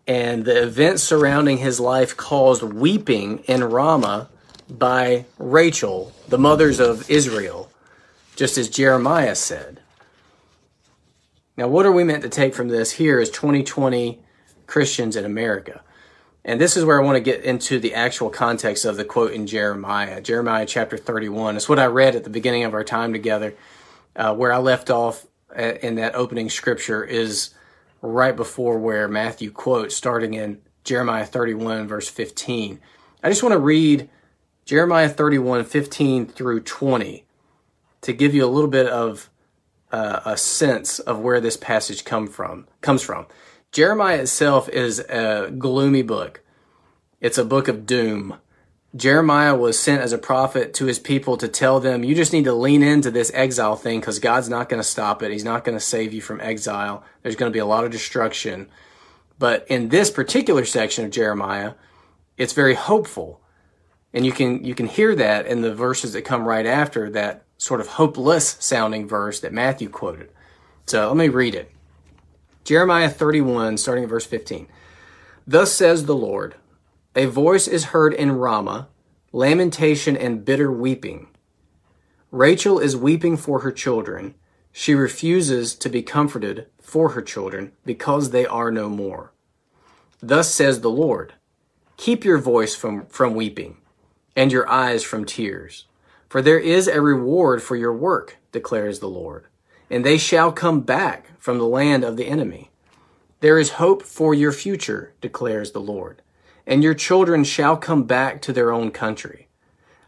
And 0.07 0.45
the 0.45 0.63
events 0.63 1.03
surrounding 1.03 1.59
his 1.59 1.81
life 1.81 2.17
caused 2.17 2.63
weeping 2.63 3.41
in 3.41 3.65
Ramah 3.65 4.29
by 4.71 5.25
Rachel, 5.39 6.13
the 6.29 6.39
mothers 6.39 6.81
of 6.81 7.11
Israel, 7.11 7.71
just 8.37 8.59
as 8.59 8.69
Jeremiah 8.69 9.35
said. 9.35 9.81
Now, 11.57 11.69
what 11.69 11.87
are 11.87 11.93
we 11.93 12.05
meant 12.05 12.23
to 12.23 12.29
take 12.29 12.55
from 12.55 12.69
this 12.69 12.93
here 12.93 13.19
as 13.19 13.31
2020 13.31 14.21
Christians 14.67 15.17
in 15.17 15.25
America? 15.25 15.83
And 16.45 16.61
this 16.61 16.77
is 16.77 16.85
where 16.85 17.01
I 17.01 17.05
want 17.05 17.17
to 17.17 17.21
get 17.21 17.43
into 17.43 17.79
the 17.79 17.95
actual 17.95 18.31
context 18.31 18.85
of 18.85 18.97
the 18.97 19.05
quote 19.05 19.33
in 19.33 19.47
Jeremiah, 19.47 20.21
Jeremiah 20.21 20.67
chapter 20.67 20.97
31. 20.97 21.57
It's 21.57 21.69
what 21.69 21.79
I 21.79 21.87
read 21.87 22.15
at 22.15 22.25
the 22.25 22.31
beginning 22.31 22.65
of 22.65 22.75
our 22.75 22.85
time 22.85 23.13
together. 23.13 23.55
Uh, 24.17 24.35
where 24.35 24.53
I 24.53 24.59
left 24.59 24.91
off 24.91 25.28
in 25.57 25.97
that 25.97 26.15
opening 26.15 26.51
scripture 26.51 27.05
is 27.05 27.51
right 28.03 28.37
before 28.37 28.79
where 28.79 29.09
Matthew 29.09 29.51
quotes, 29.51 29.95
starting 29.95 30.35
in 30.35 30.61
Jeremiah 30.85 31.27
31, 31.27 31.89
verse 31.89 32.09
15. 32.09 32.81
I 33.23 33.29
just 33.29 33.43
want 33.43 33.53
to 33.53 33.59
read 33.59 34.09
Jeremiah 34.65 35.09
31, 35.09 35.65
15 35.65 36.27
through 36.27 36.61
20 36.61 37.25
to 38.03 38.13
give 38.13 38.35
you 38.35 38.45
a 38.45 38.47
little 38.47 38.71
bit 38.71 38.87
of 38.87 39.31
uh, 39.91 40.21
a 40.25 40.37
sense 40.37 40.99
of 40.99 41.21
where 41.21 41.41
this 41.41 41.57
passage 41.57 42.05
come 42.05 42.27
from 42.27 42.67
comes 42.81 43.03
from. 43.03 43.27
Jeremiah 43.73 44.23
itself 44.23 44.69
is 44.69 45.01
a 45.01 45.53
gloomy 45.57 46.03
book. 46.03 46.43
It's 47.21 47.39
a 47.39 47.45
book 47.45 47.69
of 47.69 47.87
doom. 47.87 48.37
Jeremiah 48.97 49.55
was 49.55 49.79
sent 49.79 50.01
as 50.01 50.13
a 50.13 50.19
prophet 50.19 50.73
to 50.75 50.87
his 50.87 50.99
people 50.99 51.37
to 51.37 51.49
tell 51.49 51.79
them, 51.79 52.05
you 52.05 52.15
just 52.15 52.33
need 52.33 52.45
to 52.45 52.55
lean 52.55 52.83
into 52.83 53.11
this 53.11 53.31
exile 53.35 53.77
thing 53.77 54.01
because 54.01 54.19
God's 54.19 54.49
not 54.49 54.69
going 54.69 54.81
to 54.81 54.89
stop 54.89 55.23
it. 55.23 55.31
He's 55.31 55.45
not 55.45 55.65
going 55.65 55.77
to 55.77 55.85
save 55.85 56.15
you 56.15 56.23
from 56.23 56.41
exile. 56.41 57.05
There's 57.23 57.37
going 57.37 57.53
to 57.53 57.55
be 57.55 57.61
a 57.61 57.67
lot 57.67 57.85
of 57.85 57.91
destruction. 57.91 58.67
But 59.39 59.67
in 59.69 59.91
this 59.91 60.11
particular 60.11 60.65
section 60.65 61.05
of 61.05 61.11
Jeremiah, 61.11 61.75
it's 62.39 62.55
very 62.55 62.75
hopeful. 62.75 63.41
And 64.15 64.25
you 64.25 64.33
can, 64.33 64.65
you 64.65 64.75
can 64.75 64.87
hear 64.87 65.15
that 65.15 65.47
in 65.47 65.61
the 65.61 65.75
verses 65.75 66.15
that 66.15 66.23
come 66.23 66.49
right 66.49 66.67
after 66.67 67.11
that 67.11 67.45
sort 67.59 67.83
of 67.83 67.89
hopeless 67.89 68.57
sounding 68.59 69.07
verse 69.07 69.41
that 69.41 69.53
Matthew 69.53 69.91
quoted. 69.91 70.31
So 70.87 71.09
let 71.09 71.17
me 71.17 71.29
read 71.29 71.55
it. 71.55 71.71
Jeremiah 72.65 73.11
31, 73.11 73.77
starting 73.77 74.05
at 74.05 74.11
verse 74.11 74.25
15. 74.25 74.67
Thus 75.47 75.73
says 75.73 76.07
the 76.07 76.15
Lord, 76.15 76.55
a 77.19 77.27
voice 77.27 77.67
is 77.67 77.87
heard 77.87 78.15
in 78.15 78.31
Ramah, 78.31 78.87
lamentation 79.33 80.17
and 80.17 80.45
bitter 80.45 80.71
weeping. 80.71 81.27
Rachel 82.31 82.79
is 82.79 82.97
weeping 82.97 83.37
for 83.37 83.59
her 83.63 83.73
children. 83.73 84.37
She 84.71 84.95
refuses 84.95 85.75
to 85.75 85.89
be 85.89 86.01
comforted 86.01 86.69
for 86.81 87.09
her 87.11 87.21
children 87.21 87.73
because 87.85 88.31
they 88.31 88.47
are 88.47 88.71
no 88.71 88.89
more. 88.89 89.33
Thus 90.21 90.55
says 90.55 90.81
the 90.81 90.93
Lord, 90.93 91.35
keep 91.97 92.25
your 92.25 92.39
voice 92.39 92.77
from, 92.77 93.07
from 93.07 93.35
weeping 93.35 93.79
and 94.37 94.53
your 94.53 94.71
eyes 94.71 95.03
from 95.03 95.25
tears. 95.25 95.87
For 96.29 96.41
there 96.41 96.61
is 96.61 96.87
a 96.87 97.01
reward 97.01 97.65
for 97.65 97.75
your 97.75 97.93
work, 97.93 98.37
declares 98.53 99.01
the 99.01 99.09
Lord, 99.09 99.47
and 99.91 100.05
they 100.05 100.19
shall 100.19 100.53
come 100.53 100.83
back 100.83 101.33
from 101.41 101.59
the 101.59 101.67
land 101.67 102.05
of 102.05 102.17
the 102.17 102.29
enemy. 102.29 102.71
There 103.41 103.59
is 103.59 103.71
hope 103.71 104.05
for 104.05 104.35
your 104.35 104.53
future, 104.53 105.15
declares 105.21 105.73
the 105.73 105.81
Lord, 105.81 106.23
and 106.69 106.85
your 106.85 106.95
children 106.95 107.43
shall 107.43 107.79
come 107.79 108.05
back 108.05 108.43
to 108.43 108.53
their 108.53 108.71
own 108.71 108.91
country. 108.91 109.49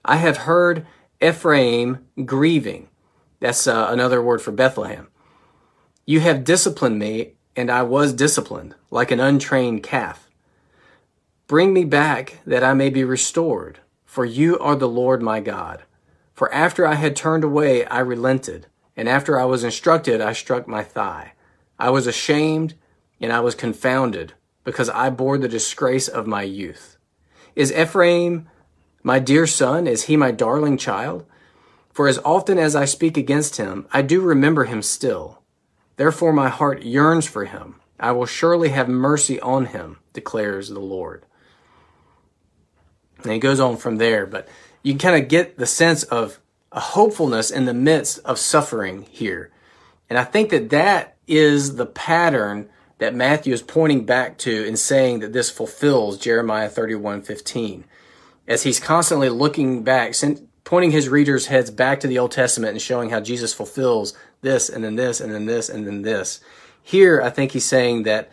I 0.04 0.16
have 0.16 0.36
heard 0.36 0.86
Ephraim 1.20 2.06
grieving. 2.26 2.88
That's 3.40 3.66
uh, 3.66 3.88
another 3.88 4.22
word 4.22 4.42
for 4.42 4.52
Bethlehem. 4.52 5.08
You 6.04 6.20
have 6.20 6.44
disciplined 6.44 6.98
me, 6.98 7.32
and 7.56 7.70
I 7.70 7.82
was 7.82 8.12
disciplined, 8.12 8.74
like 8.90 9.10
an 9.10 9.20
untrained 9.20 9.82
calf. 9.82 10.28
Bring 11.46 11.72
me 11.72 11.84
back 11.84 12.40
that 12.44 12.62
I 12.62 12.74
may 12.74 12.90
be 12.90 13.04
restored, 13.04 13.78
for 14.04 14.26
you 14.26 14.58
are 14.58 14.76
the 14.76 14.88
Lord 14.88 15.22
my 15.22 15.40
God. 15.40 15.84
For 16.34 16.52
after 16.52 16.86
I 16.86 16.94
had 16.94 17.16
turned 17.16 17.42
away, 17.42 17.86
I 17.86 18.00
relented, 18.00 18.66
and 18.96 19.08
after 19.08 19.40
I 19.40 19.46
was 19.46 19.64
instructed, 19.64 20.20
I 20.20 20.34
struck 20.34 20.68
my 20.68 20.84
thigh. 20.84 21.32
I 21.78 21.88
was 21.88 22.06
ashamed, 22.06 22.74
and 23.18 23.32
I 23.32 23.40
was 23.40 23.54
confounded, 23.54 24.34
because 24.64 24.88
I 24.88 25.10
bore 25.10 25.38
the 25.38 25.48
disgrace 25.48 26.08
of 26.08 26.26
my 26.26 26.42
youth. 26.42 26.96
Is 27.56 27.72
Ephraim 27.72 28.48
my 29.02 29.18
dear 29.18 29.46
son? 29.46 29.86
Is 29.86 30.04
he 30.04 30.16
my 30.16 30.30
darling 30.30 30.76
child? 30.76 31.24
For 31.92 32.08
as 32.08 32.18
often 32.24 32.58
as 32.58 32.76
I 32.76 32.84
speak 32.84 33.16
against 33.16 33.56
him, 33.56 33.86
I 33.92 34.02
do 34.02 34.20
remember 34.20 34.64
him 34.64 34.82
still. 34.82 35.42
Therefore 35.96 36.32
my 36.32 36.48
heart 36.48 36.82
yearns 36.82 37.26
for 37.26 37.44
him. 37.44 37.80
I 37.98 38.12
will 38.12 38.26
surely 38.26 38.70
have 38.70 38.88
mercy 38.88 39.38
on 39.40 39.66
him, 39.66 39.98
declares 40.12 40.68
the 40.68 40.80
Lord. 40.80 41.26
And 43.22 43.32
he 43.32 43.38
goes 43.38 43.60
on 43.60 43.76
from 43.76 43.98
there, 43.98 44.24
but 44.24 44.48
you 44.82 44.96
kind 44.96 45.22
of 45.22 45.28
get 45.28 45.58
the 45.58 45.66
sense 45.66 46.04
of 46.04 46.40
a 46.72 46.80
hopefulness 46.80 47.50
in 47.50 47.66
the 47.66 47.74
midst 47.74 48.20
of 48.20 48.38
suffering 48.38 49.02
here. 49.02 49.50
And 50.08 50.18
I 50.18 50.24
think 50.24 50.50
that 50.50 50.70
that 50.70 51.16
is 51.26 51.76
the 51.76 51.86
pattern 51.86 52.68
that 53.00 53.14
Matthew 53.14 53.52
is 53.54 53.62
pointing 53.62 54.04
back 54.04 54.36
to 54.38 54.66
and 54.68 54.78
saying 54.78 55.20
that 55.20 55.32
this 55.32 55.50
fulfills 55.50 56.18
Jeremiah 56.18 56.68
31:15. 56.68 57.84
As 58.46 58.62
he's 58.62 58.78
constantly 58.78 59.30
looking 59.30 59.82
back, 59.82 60.14
pointing 60.64 60.90
his 60.90 61.08
readers' 61.08 61.46
heads 61.46 61.70
back 61.70 62.00
to 62.00 62.06
the 62.06 62.18
Old 62.18 62.30
Testament 62.30 62.72
and 62.72 62.82
showing 62.82 63.08
how 63.08 63.20
Jesus 63.20 63.54
fulfills 63.54 64.12
this 64.42 64.68
and 64.68 64.84
then 64.84 64.96
this 64.96 65.18
and 65.18 65.32
then 65.32 65.46
this 65.46 65.70
and 65.70 65.86
then 65.86 66.02
this. 66.02 66.40
Here, 66.82 67.22
I 67.22 67.30
think 67.30 67.52
he's 67.52 67.64
saying 67.64 68.02
that 68.02 68.30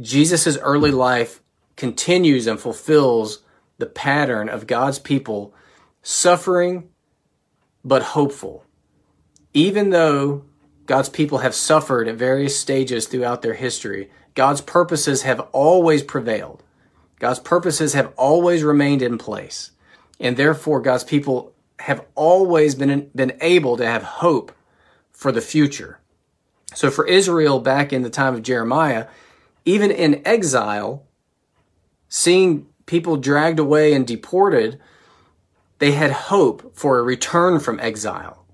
Jesus' 0.00 0.58
early 0.58 0.90
life 0.90 1.40
continues 1.76 2.48
and 2.48 2.58
fulfills 2.58 3.42
the 3.78 3.86
pattern 3.86 4.48
of 4.48 4.66
God's 4.66 4.98
people 4.98 5.54
suffering 6.02 6.88
but 7.84 8.02
hopeful. 8.02 8.64
Even 9.54 9.90
though 9.90 10.44
God's 10.88 11.10
people 11.10 11.38
have 11.38 11.54
suffered 11.54 12.08
at 12.08 12.16
various 12.16 12.58
stages 12.58 13.06
throughout 13.06 13.42
their 13.42 13.54
history, 13.54 14.10
God's 14.34 14.62
purposes 14.62 15.22
have 15.22 15.40
always 15.52 16.02
prevailed. 16.02 16.62
God's 17.20 17.40
purposes 17.40 17.92
have 17.92 18.12
always 18.16 18.62
remained 18.62 19.02
in 19.02 19.18
place. 19.18 19.72
And 20.18 20.36
therefore, 20.36 20.80
God's 20.80 21.04
people 21.04 21.52
have 21.80 22.04
always 22.14 22.74
been, 22.74 23.10
been 23.14 23.36
able 23.42 23.76
to 23.76 23.86
have 23.86 24.02
hope 24.02 24.50
for 25.12 25.30
the 25.30 25.42
future. 25.42 26.00
So 26.74 26.90
for 26.90 27.06
Israel 27.06 27.60
back 27.60 27.92
in 27.92 28.02
the 28.02 28.10
time 28.10 28.34
of 28.34 28.42
Jeremiah, 28.42 29.08
even 29.66 29.90
in 29.90 30.26
exile, 30.26 31.04
seeing 32.08 32.66
people 32.86 33.18
dragged 33.18 33.58
away 33.58 33.92
and 33.92 34.06
deported, 34.06 34.80
they 35.80 35.92
had 35.92 36.12
hope 36.12 36.74
for 36.74 36.98
a 36.98 37.02
return 37.02 37.60
from 37.60 37.78
exile. 37.78 38.46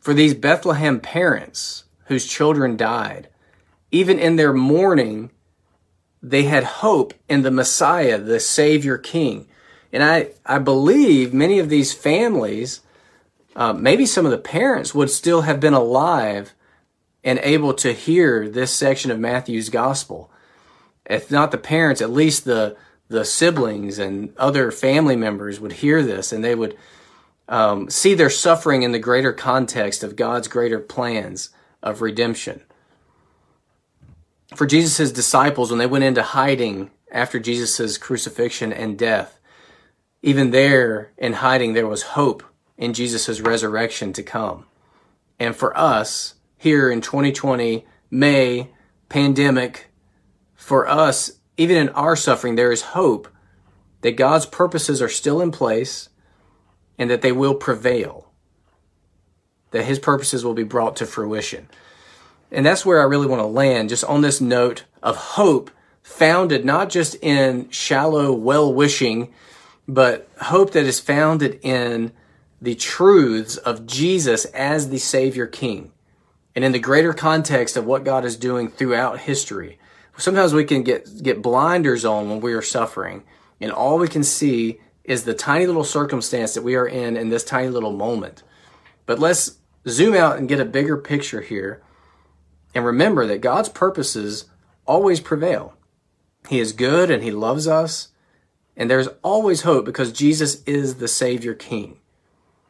For 0.00 0.14
these 0.14 0.34
Bethlehem 0.34 1.00
parents 1.00 1.84
whose 2.06 2.26
children 2.26 2.76
died, 2.76 3.28
even 3.90 4.18
in 4.18 4.36
their 4.36 4.52
mourning, 4.52 5.30
they 6.22 6.44
had 6.44 6.64
hope 6.64 7.14
in 7.28 7.42
the 7.42 7.50
Messiah, 7.50 8.18
the 8.18 8.40
Savior 8.40 8.98
King. 8.98 9.46
And 9.92 10.02
I, 10.02 10.30
I 10.44 10.58
believe 10.58 11.32
many 11.32 11.58
of 11.58 11.68
these 11.68 11.92
families, 11.92 12.80
uh, 13.56 13.72
maybe 13.72 14.06
some 14.06 14.24
of 14.24 14.30
the 14.30 14.38
parents 14.38 14.94
would 14.94 15.10
still 15.10 15.42
have 15.42 15.60
been 15.60 15.74
alive 15.74 16.54
and 17.24 17.38
able 17.42 17.74
to 17.74 17.92
hear 17.92 18.48
this 18.48 18.72
section 18.72 19.10
of 19.10 19.18
Matthew's 19.18 19.70
gospel. 19.70 20.30
If 21.06 21.30
not 21.30 21.50
the 21.50 21.58
parents, 21.58 22.00
at 22.00 22.10
least 22.10 22.44
the, 22.44 22.76
the 23.08 23.24
siblings 23.24 23.98
and 23.98 24.34
other 24.36 24.70
family 24.70 25.16
members 25.16 25.58
would 25.58 25.72
hear 25.72 26.02
this 26.02 26.32
and 26.32 26.44
they 26.44 26.54
would 26.54 26.76
um, 27.48 27.88
see 27.88 28.14
their 28.14 28.30
suffering 28.30 28.82
in 28.82 28.92
the 28.92 28.98
greater 28.98 29.32
context 29.32 30.04
of 30.04 30.16
God's 30.16 30.48
greater 30.48 30.78
plans 30.78 31.50
of 31.82 32.02
redemption. 32.02 32.62
For 34.54 34.66
Jesus' 34.66 35.12
disciples, 35.12 35.70
when 35.70 35.78
they 35.78 35.86
went 35.86 36.04
into 36.04 36.22
hiding 36.22 36.90
after 37.10 37.38
Jesus' 37.38 37.98
crucifixion 37.98 38.72
and 38.72 38.98
death, 38.98 39.38
even 40.22 40.50
there 40.50 41.12
in 41.16 41.34
hiding, 41.34 41.74
there 41.74 41.86
was 41.86 42.02
hope 42.02 42.42
in 42.76 42.92
Jesus' 42.92 43.40
resurrection 43.40 44.12
to 44.14 44.22
come. 44.22 44.66
And 45.38 45.54
for 45.54 45.76
us, 45.76 46.34
here 46.56 46.90
in 46.90 47.00
2020, 47.00 47.86
May, 48.10 48.70
pandemic, 49.08 49.90
for 50.54 50.88
us, 50.88 51.32
even 51.56 51.76
in 51.76 51.88
our 51.90 52.16
suffering, 52.16 52.56
there 52.56 52.72
is 52.72 52.82
hope 52.82 53.28
that 54.00 54.16
God's 54.16 54.46
purposes 54.46 55.02
are 55.02 55.08
still 55.08 55.40
in 55.40 55.50
place 55.50 56.08
and 56.98 57.08
that 57.10 57.22
they 57.22 57.32
will 57.32 57.54
prevail, 57.54 58.30
that 59.70 59.84
His 59.84 59.98
purposes 59.98 60.44
will 60.44 60.54
be 60.54 60.64
brought 60.64 60.96
to 60.96 61.06
fruition. 61.06 61.68
And 62.50 62.64
that's 62.64 62.84
where 62.84 63.00
I 63.00 63.04
really 63.04 63.26
want 63.26 63.40
to 63.40 63.46
land, 63.46 63.90
just 63.90 64.04
on 64.04 64.22
this 64.22 64.40
note 64.40 64.84
of 65.02 65.16
hope, 65.16 65.70
founded 66.02 66.64
not 66.64 66.88
just 66.88 67.14
in 67.22 67.68
shallow 67.70 68.32
well 68.32 68.72
wishing, 68.72 69.32
but 69.86 70.28
hope 70.40 70.72
that 70.72 70.84
is 70.84 71.00
founded 71.00 71.60
in 71.62 72.12
the 72.60 72.74
truths 72.74 73.56
of 73.56 73.86
Jesus 73.86 74.44
as 74.46 74.88
the 74.88 74.98
Savior 74.98 75.46
King 75.46 75.92
and 76.54 76.64
in 76.64 76.72
the 76.72 76.78
greater 76.78 77.12
context 77.12 77.76
of 77.76 77.84
what 77.84 78.04
God 78.04 78.24
is 78.24 78.36
doing 78.36 78.68
throughout 78.68 79.20
history. 79.20 79.78
Sometimes 80.16 80.52
we 80.52 80.64
can 80.64 80.82
get, 80.82 81.22
get 81.22 81.40
blinders 81.40 82.04
on 82.04 82.28
when 82.28 82.40
we 82.40 82.52
are 82.52 82.62
suffering, 82.62 83.22
and 83.60 83.70
all 83.70 83.98
we 83.98 84.08
can 84.08 84.24
see 84.24 84.80
is 85.08 85.24
the 85.24 85.34
tiny 85.34 85.66
little 85.66 85.84
circumstance 85.84 86.52
that 86.52 86.62
we 86.62 86.76
are 86.76 86.86
in 86.86 87.16
in 87.16 87.30
this 87.30 87.42
tiny 87.42 87.68
little 87.68 87.92
moment. 87.92 88.42
But 89.06 89.18
let's 89.18 89.56
zoom 89.88 90.14
out 90.14 90.36
and 90.36 90.48
get 90.48 90.60
a 90.60 90.66
bigger 90.66 90.98
picture 90.98 91.40
here 91.40 91.82
and 92.74 92.84
remember 92.84 93.26
that 93.26 93.40
God's 93.40 93.70
purposes 93.70 94.44
always 94.86 95.18
prevail. 95.18 95.74
He 96.48 96.60
is 96.60 96.72
good 96.72 97.10
and 97.10 97.22
He 97.22 97.30
loves 97.30 97.66
us, 97.66 98.08
and 98.76 98.90
there's 98.90 99.08
always 99.22 99.62
hope 99.62 99.86
because 99.86 100.12
Jesus 100.12 100.62
is 100.64 100.96
the 100.96 101.08
Savior 101.08 101.54
King. 101.54 101.98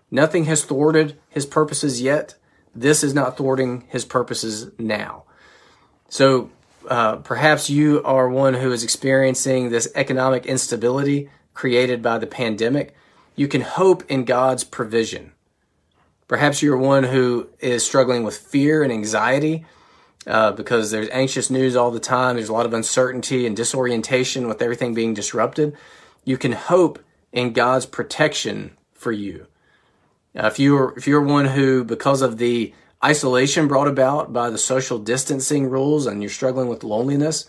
Nothing 0.08 0.44
has 0.44 0.64
thwarted 0.64 1.18
His 1.28 1.44
purposes 1.44 2.00
yet. 2.00 2.36
This 2.72 3.02
is 3.02 3.14
not 3.14 3.36
thwarting 3.36 3.84
His 3.88 4.04
purposes 4.04 4.70
now. 4.78 5.24
So 6.08 6.50
uh, 6.88 7.16
perhaps 7.16 7.68
you 7.68 8.00
are 8.04 8.28
one 8.28 8.54
who 8.54 8.70
is 8.70 8.84
experiencing 8.84 9.70
this 9.70 9.90
economic 9.96 10.46
instability 10.46 11.28
created 11.58 12.00
by 12.00 12.16
the 12.18 12.26
pandemic. 12.26 12.94
You 13.34 13.48
can 13.48 13.62
hope 13.62 14.04
in 14.08 14.24
God's 14.24 14.62
provision. 14.62 15.32
Perhaps 16.28 16.62
you're 16.62 16.76
one 16.76 17.02
who 17.02 17.48
is 17.58 17.84
struggling 17.84 18.22
with 18.22 18.36
fear 18.36 18.84
and 18.84 18.92
anxiety 18.92 19.66
uh, 20.24 20.52
because 20.52 20.92
there's 20.92 21.08
anxious 21.08 21.50
news 21.50 21.74
all 21.74 21.90
the 21.90 21.98
time. 21.98 22.36
There's 22.36 22.48
a 22.48 22.52
lot 22.52 22.64
of 22.64 22.74
uncertainty 22.74 23.44
and 23.44 23.56
disorientation 23.56 24.46
with 24.46 24.62
everything 24.62 24.94
being 24.94 25.14
disrupted. 25.14 25.76
You 26.24 26.38
can 26.38 26.52
hope 26.52 27.00
in 27.32 27.52
God's 27.54 27.86
protection 27.86 28.76
for 28.92 29.10
you. 29.10 29.48
Uh, 30.38 30.46
if 30.46 30.60
you're 30.60 30.94
if 30.96 31.08
you're 31.08 31.22
one 31.22 31.46
who, 31.46 31.82
because 31.82 32.22
of 32.22 32.38
the 32.38 32.72
isolation 33.04 33.66
brought 33.66 33.88
about 33.88 34.32
by 34.32 34.48
the 34.48 34.58
social 34.58 35.00
distancing 35.00 35.68
rules, 35.68 36.06
and 36.06 36.22
you're 36.22 36.30
struggling 36.30 36.68
with 36.68 36.84
loneliness, 36.84 37.48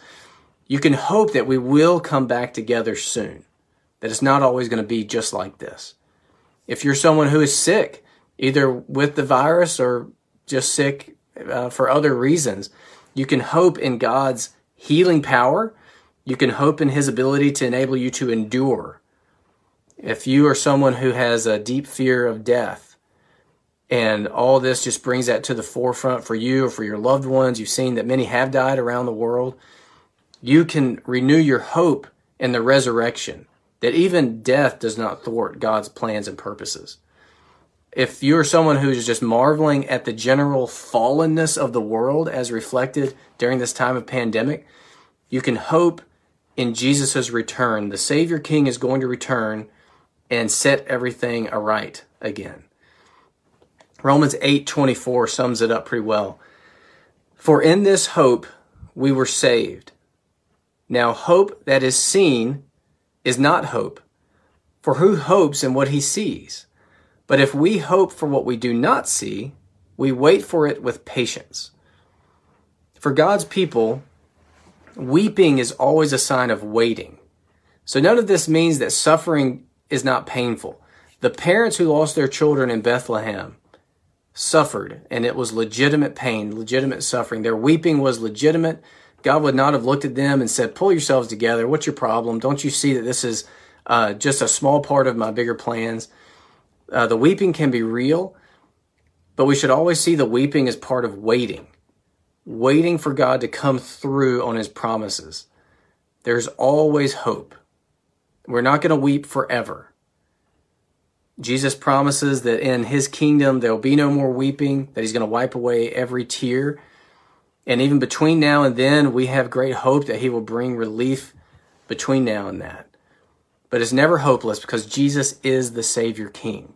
you 0.65 0.79
can 0.79 0.93
hope 0.93 1.33
that 1.33 1.45
we 1.45 1.59
will 1.59 1.99
come 1.99 2.25
back 2.25 2.55
together 2.55 2.95
soon. 2.95 3.45
That 3.99 4.11
it's 4.11 4.21
not 4.21 4.41
always 4.41 4.69
going 4.69 4.81
to 4.81 4.87
be 4.87 5.03
just 5.03 5.33
like 5.33 5.57
this. 5.57 5.95
If 6.67 6.85
you're 6.85 6.95
someone 6.95 7.29
who 7.29 7.41
is 7.41 7.57
sick, 7.57 8.03
either 8.37 8.71
with 8.71 9.15
the 9.15 9.25
virus 9.25 9.79
or 9.79 10.07
just 10.49 10.73
sick 10.73 11.15
uh, 11.47 11.69
for 11.69 11.89
other 11.89 12.15
reasons. 12.15 12.69
You 13.13 13.25
can 13.25 13.39
hope 13.39 13.77
in 13.77 13.97
God's 13.97 14.49
healing 14.75 15.21
power. 15.21 15.73
You 16.25 16.35
can 16.35 16.51
hope 16.51 16.81
in 16.81 16.89
His 16.89 17.07
ability 17.07 17.51
to 17.53 17.65
enable 17.65 17.95
you 17.95 18.09
to 18.11 18.29
endure. 18.29 19.01
If 19.97 20.27
you 20.27 20.47
are 20.47 20.55
someone 20.55 20.95
who 20.95 21.11
has 21.11 21.45
a 21.45 21.59
deep 21.59 21.85
fear 21.87 22.25
of 22.25 22.43
death, 22.43 22.95
and 23.89 24.27
all 24.27 24.59
this 24.59 24.83
just 24.83 25.03
brings 25.03 25.25
that 25.25 25.43
to 25.45 25.53
the 25.53 25.63
forefront 25.63 26.23
for 26.23 26.35
you 26.35 26.65
or 26.65 26.69
for 26.69 26.83
your 26.83 26.97
loved 26.97 27.25
ones, 27.25 27.59
you've 27.59 27.69
seen 27.69 27.95
that 27.95 28.05
many 28.05 28.25
have 28.25 28.51
died 28.51 28.77
around 28.77 29.05
the 29.05 29.11
world. 29.11 29.55
You 30.41 30.63
can 30.63 31.01
renew 31.05 31.37
your 31.37 31.59
hope 31.59 32.07
in 32.39 32.51
the 32.51 32.61
resurrection, 32.61 33.47
that 33.81 33.93
even 33.93 34.41
death 34.41 34.79
does 34.79 34.97
not 34.97 35.23
thwart 35.23 35.59
God's 35.59 35.89
plans 35.89 36.27
and 36.27 36.37
purposes 36.37 36.97
if 37.91 38.21
you're 38.21 38.43
someone 38.43 38.77
who's 38.77 39.05
just 39.05 39.21
marveling 39.21 39.87
at 39.87 40.05
the 40.05 40.13
general 40.13 40.67
fallenness 40.67 41.57
of 41.57 41.73
the 41.73 41.81
world 41.81 42.29
as 42.29 42.51
reflected 42.51 43.15
during 43.37 43.59
this 43.59 43.73
time 43.73 43.95
of 43.95 44.05
pandemic, 44.05 44.67
you 45.29 45.41
can 45.41 45.55
hope 45.55 46.01
in 46.55 46.73
Jesus' 46.73 47.31
return. 47.31 47.89
The 47.89 47.97
Savior 47.97 48.39
King 48.39 48.67
is 48.67 48.77
going 48.77 49.01
to 49.01 49.07
return 49.07 49.67
and 50.29 50.51
set 50.51 50.85
everything 50.85 51.49
aright 51.49 52.05
again. 52.21 52.65
Romans 54.03 54.35
8:24 54.35 55.27
sums 55.27 55.61
it 55.61 55.71
up 55.71 55.85
pretty 55.85 56.05
well. 56.05 56.39
For 57.35 57.61
in 57.61 57.83
this 57.83 58.07
hope 58.07 58.45
we 58.93 59.11
were 59.11 59.25
saved. 59.25 59.91
Now 60.87 61.13
hope 61.13 61.65
that 61.65 61.83
is 61.83 61.97
seen 61.97 62.63
is 63.23 63.37
not 63.39 63.65
hope. 63.65 63.99
For 64.81 64.95
who 64.95 65.17
hopes 65.17 65.63
in 65.63 65.73
what 65.73 65.89
he 65.89 66.01
sees? 66.01 66.65
But 67.27 67.39
if 67.39 67.53
we 67.53 67.77
hope 67.79 68.11
for 68.11 68.27
what 68.27 68.45
we 68.45 68.57
do 68.57 68.73
not 68.73 69.07
see, 69.07 69.53
we 69.97 70.11
wait 70.11 70.43
for 70.43 70.65
it 70.65 70.81
with 70.81 71.05
patience. 71.05 71.71
For 72.99 73.11
God's 73.11 73.45
people, 73.45 74.01
weeping 74.95 75.57
is 75.59 75.71
always 75.73 76.13
a 76.13 76.17
sign 76.17 76.49
of 76.49 76.63
waiting. 76.63 77.17
So 77.85 77.99
none 77.99 78.17
of 78.17 78.27
this 78.27 78.47
means 78.47 78.79
that 78.79 78.91
suffering 78.91 79.65
is 79.89 80.03
not 80.03 80.25
painful. 80.25 80.81
The 81.21 81.29
parents 81.29 81.77
who 81.77 81.85
lost 81.85 82.15
their 82.15 82.27
children 82.27 82.69
in 82.69 82.81
Bethlehem 82.81 83.57
suffered, 84.33 85.01
and 85.11 85.25
it 85.25 85.35
was 85.35 85.51
legitimate 85.51 86.15
pain, 86.15 86.57
legitimate 86.57 87.03
suffering. 87.03 87.41
Their 87.41 87.55
weeping 87.55 87.99
was 87.99 88.19
legitimate. 88.19 88.81
God 89.23 89.43
would 89.43 89.55
not 89.55 89.73
have 89.73 89.85
looked 89.85 90.05
at 90.05 90.15
them 90.15 90.41
and 90.41 90.49
said, 90.49 90.75
Pull 90.75 90.91
yourselves 90.91 91.27
together. 91.27 91.67
What's 91.67 91.85
your 91.85 91.95
problem? 91.95 92.39
Don't 92.39 92.63
you 92.63 92.69
see 92.69 92.93
that 92.93 93.03
this 93.03 93.23
is 93.23 93.45
uh, 93.85 94.13
just 94.13 94.41
a 94.41 94.47
small 94.47 94.81
part 94.81 95.07
of 95.07 95.17
my 95.17 95.31
bigger 95.31 95.55
plans. 95.55 96.07
Uh, 96.91 97.07
the 97.07 97.17
weeping 97.17 97.53
can 97.53 97.71
be 97.71 97.83
real, 97.83 98.35
but 99.35 99.45
we 99.45 99.55
should 99.55 99.69
always 99.69 99.99
see 99.99 100.15
the 100.15 100.25
weeping 100.25 100.67
as 100.67 100.75
part 100.75 101.05
of 101.05 101.17
waiting, 101.17 101.67
waiting 102.45 102.97
for 102.97 103.13
God 103.13 103.41
to 103.41 103.47
come 103.47 103.79
through 103.79 104.45
on 104.45 104.55
his 104.55 104.67
promises. 104.67 105.47
There's 106.23 106.47
always 106.47 107.13
hope. 107.13 107.55
We're 108.47 108.61
not 108.61 108.81
going 108.81 108.89
to 108.89 108.95
weep 108.95 109.25
forever. 109.25 109.93
Jesus 111.39 111.73
promises 111.73 112.41
that 112.41 112.59
in 112.59 112.85
his 112.85 113.07
kingdom 113.07 113.59
there 113.59 113.71
will 113.71 113.79
be 113.79 113.95
no 113.95 114.11
more 114.11 114.31
weeping, 114.31 114.89
that 114.93 115.01
he's 115.01 115.13
going 115.13 115.21
to 115.21 115.25
wipe 115.25 115.55
away 115.55 115.89
every 115.91 116.25
tear. 116.25 116.79
And 117.69 117.83
even 117.83 117.99
between 117.99 118.39
now 118.39 118.63
and 118.63 118.75
then, 118.75 119.13
we 119.13 119.27
have 119.27 119.51
great 119.51 119.75
hope 119.75 120.07
that 120.07 120.21
he 120.21 120.29
will 120.29 120.41
bring 120.41 120.75
relief 120.75 121.35
between 121.87 122.25
now 122.25 122.47
and 122.47 122.59
that. 122.61 122.87
But 123.69 123.79
it's 123.79 123.93
never 123.93 124.17
hopeless 124.17 124.59
because 124.59 124.87
Jesus 124.87 125.39
is 125.43 125.73
the 125.73 125.83
Savior 125.83 126.29
King. 126.29 126.73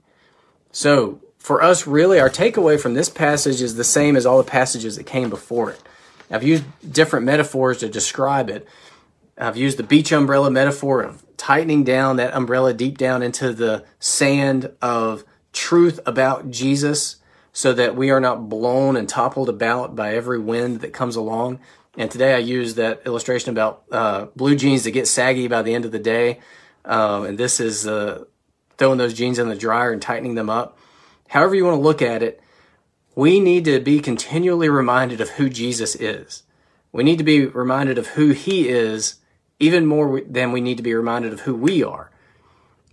So, 0.72 1.20
for 1.40 1.64
us, 1.64 1.88
really, 1.88 2.20
our 2.20 2.30
takeaway 2.30 2.80
from 2.80 2.94
this 2.94 3.10
passage 3.10 3.60
is 3.60 3.76
the 3.76 3.84
same 3.84 4.16
as 4.16 4.28
all 4.28 4.38
the 4.38 4.44
passages 4.44 4.96
that 4.98 5.06
came 5.06 5.32
before 5.32 5.72
it. 5.72 5.82
I've 6.30 6.44
used 6.44 6.64
different 6.90 7.26
metaphors 7.26 7.80
to 7.80 7.90
describe 7.90 8.52
it. 8.52 8.68
I've 9.36 9.58
used 9.58 9.78
the 9.78 9.84
beach 9.84 10.12
umbrella 10.12 10.52
metaphor 10.52 11.02
of 11.02 11.24
tightening 11.38 11.84
down 11.84 12.18
that 12.18 12.36
umbrella 12.36 12.72
deep 12.72 13.00
down 13.00 13.24
into 13.24 13.52
the 13.52 13.84
sand 14.00 14.72
of 14.80 15.24
truth 15.54 16.00
about 16.06 16.52
Jesus 16.52 17.16
so 17.54 17.72
that 17.72 17.96
we 17.96 18.10
are 18.10 18.20
not 18.20 18.50
blown 18.50 18.98
and 18.98 19.08
toppled 19.08 19.48
about 19.48 19.96
by 19.96 20.16
every 20.16 20.39
wind 20.39 20.82
that 20.82 20.92
comes 20.92 21.16
along. 21.16 21.60
And 21.96 22.10
today 22.10 22.34
I 22.34 22.39
use 22.39 22.76
that 22.76 23.04
illustration 23.06 23.52
about 23.52 23.84
uh, 23.92 24.26
blue 24.36 24.56
jeans 24.56 24.84
that 24.84 24.92
get 24.92 25.08
saggy 25.08 25.48
by 25.48 25.62
the 25.62 25.76
end 25.76 25.86
of 25.86 25.92
the 25.92 26.00
day. 26.00 26.39
Um, 26.84 27.26
and 27.26 27.38
this 27.38 27.60
is 27.60 27.88
uh, 27.88 28.26
throwing 28.78 28.98
those 28.98 29.13
jeans 29.13 29.38
in 29.38 29.50
the 29.50 29.56
dryer 29.56 29.92
and 29.92 30.02
tightening 30.02 30.34
them 30.34 30.50
up. 30.50 30.80
However, 31.30 31.54
you 31.54 31.63
want 31.63 31.78
to 31.78 31.82
look 31.82 32.02
at 32.02 32.24
it, 32.24 32.42
we 33.16 33.39
need 33.39 33.66
to 33.66 33.80
be 33.80 34.00
continually 34.00 34.70
reminded 34.70 35.22
of 35.22 35.30
who 35.30 35.48
Jesus 35.48 35.96
is. 35.96 36.44
We 36.92 37.04
need 37.04 37.20
to 37.20 37.24
be 37.24 37.46
reminded 37.46 38.00
of 38.00 38.08
who 38.08 38.32
he 38.32 38.70
is 38.70 39.16
even 39.60 39.86
more 39.86 40.22
than 40.22 40.52
we 40.52 40.62
need 40.62 40.78
to 40.78 40.84
be 40.84 40.96
reminded 40.96 41.34
of 41.34 41.42
who 41.42 41.54
we 41.54 41.84
are. 41.84 42.12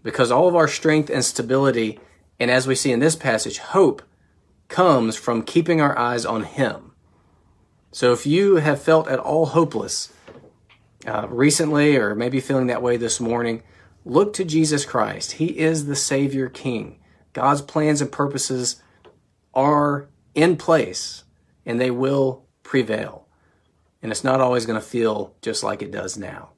Because 0.03 0.31
all 0.31 0.49
of 0.49 0.55
our 0.55 0.69
strength 0.69 1.09
and 1.09 1.25
stability, 1.25 1.99
and 2.39 2.51
as 2.51 2.67
we 2.67 2.75
see 2.75 2.93
in 2.93 3.01
this 3.01 3.17
passage, 3.17 3.59
hope 3.59 4.03
comes 4.71 5.17
from 5.17 5.43
keeping 5.43 5.81
our 5.81 5.99
eyes 5.99 6.25
on 6.25 6.45
Him. 6.45 6.93
So 7.93 8.13
if 8.13 8.25
you 8.25 8.57
have 8.57 8.81
felt 8.81 9.09
at 9.09 9.19
all 9.19 9.47
hopeless 9.47 10.13
uh, 11.07 11.27
recently, 11.29 11.97
or 11.97 12.15
maybe 12.15 12.41
feeling 12.41 12.69
that 12.69 12.83
way 12.83 12.97
this 12.97 13.21
morning, 13.21 13.63
look 14.05 14.33
to 14.35 14.45
Jesus 14.45 14.85
Christ. 14.85 15.33
He 15.33 15.59
is 15.59 15.87
the 15.87 15.97
Savior 15.97 16.49
King. 16.49 16.99
God's 17.33 17.63
plans 17.63 18.01
and 18.01 18.11
purposes 18.11 18.83
are 19.53 20.09
in 20.35 20.57
place, 20.57 21.25
and 21.67 21.81
they 21.81 21.91
will 21.91 22.45
prevail. 22.63 23.27
And 24.03 24.11
it's 24.11 24.25
not 24.25 24.41
always 24.41 24.67
going 24.67 24.81
to 24.81 24.87
feel 24.87 25.35
just 25.43 25.63
like 25.63 25.83
it 25.83 25.91
does 25.91 26.17
now. 26.17 26.51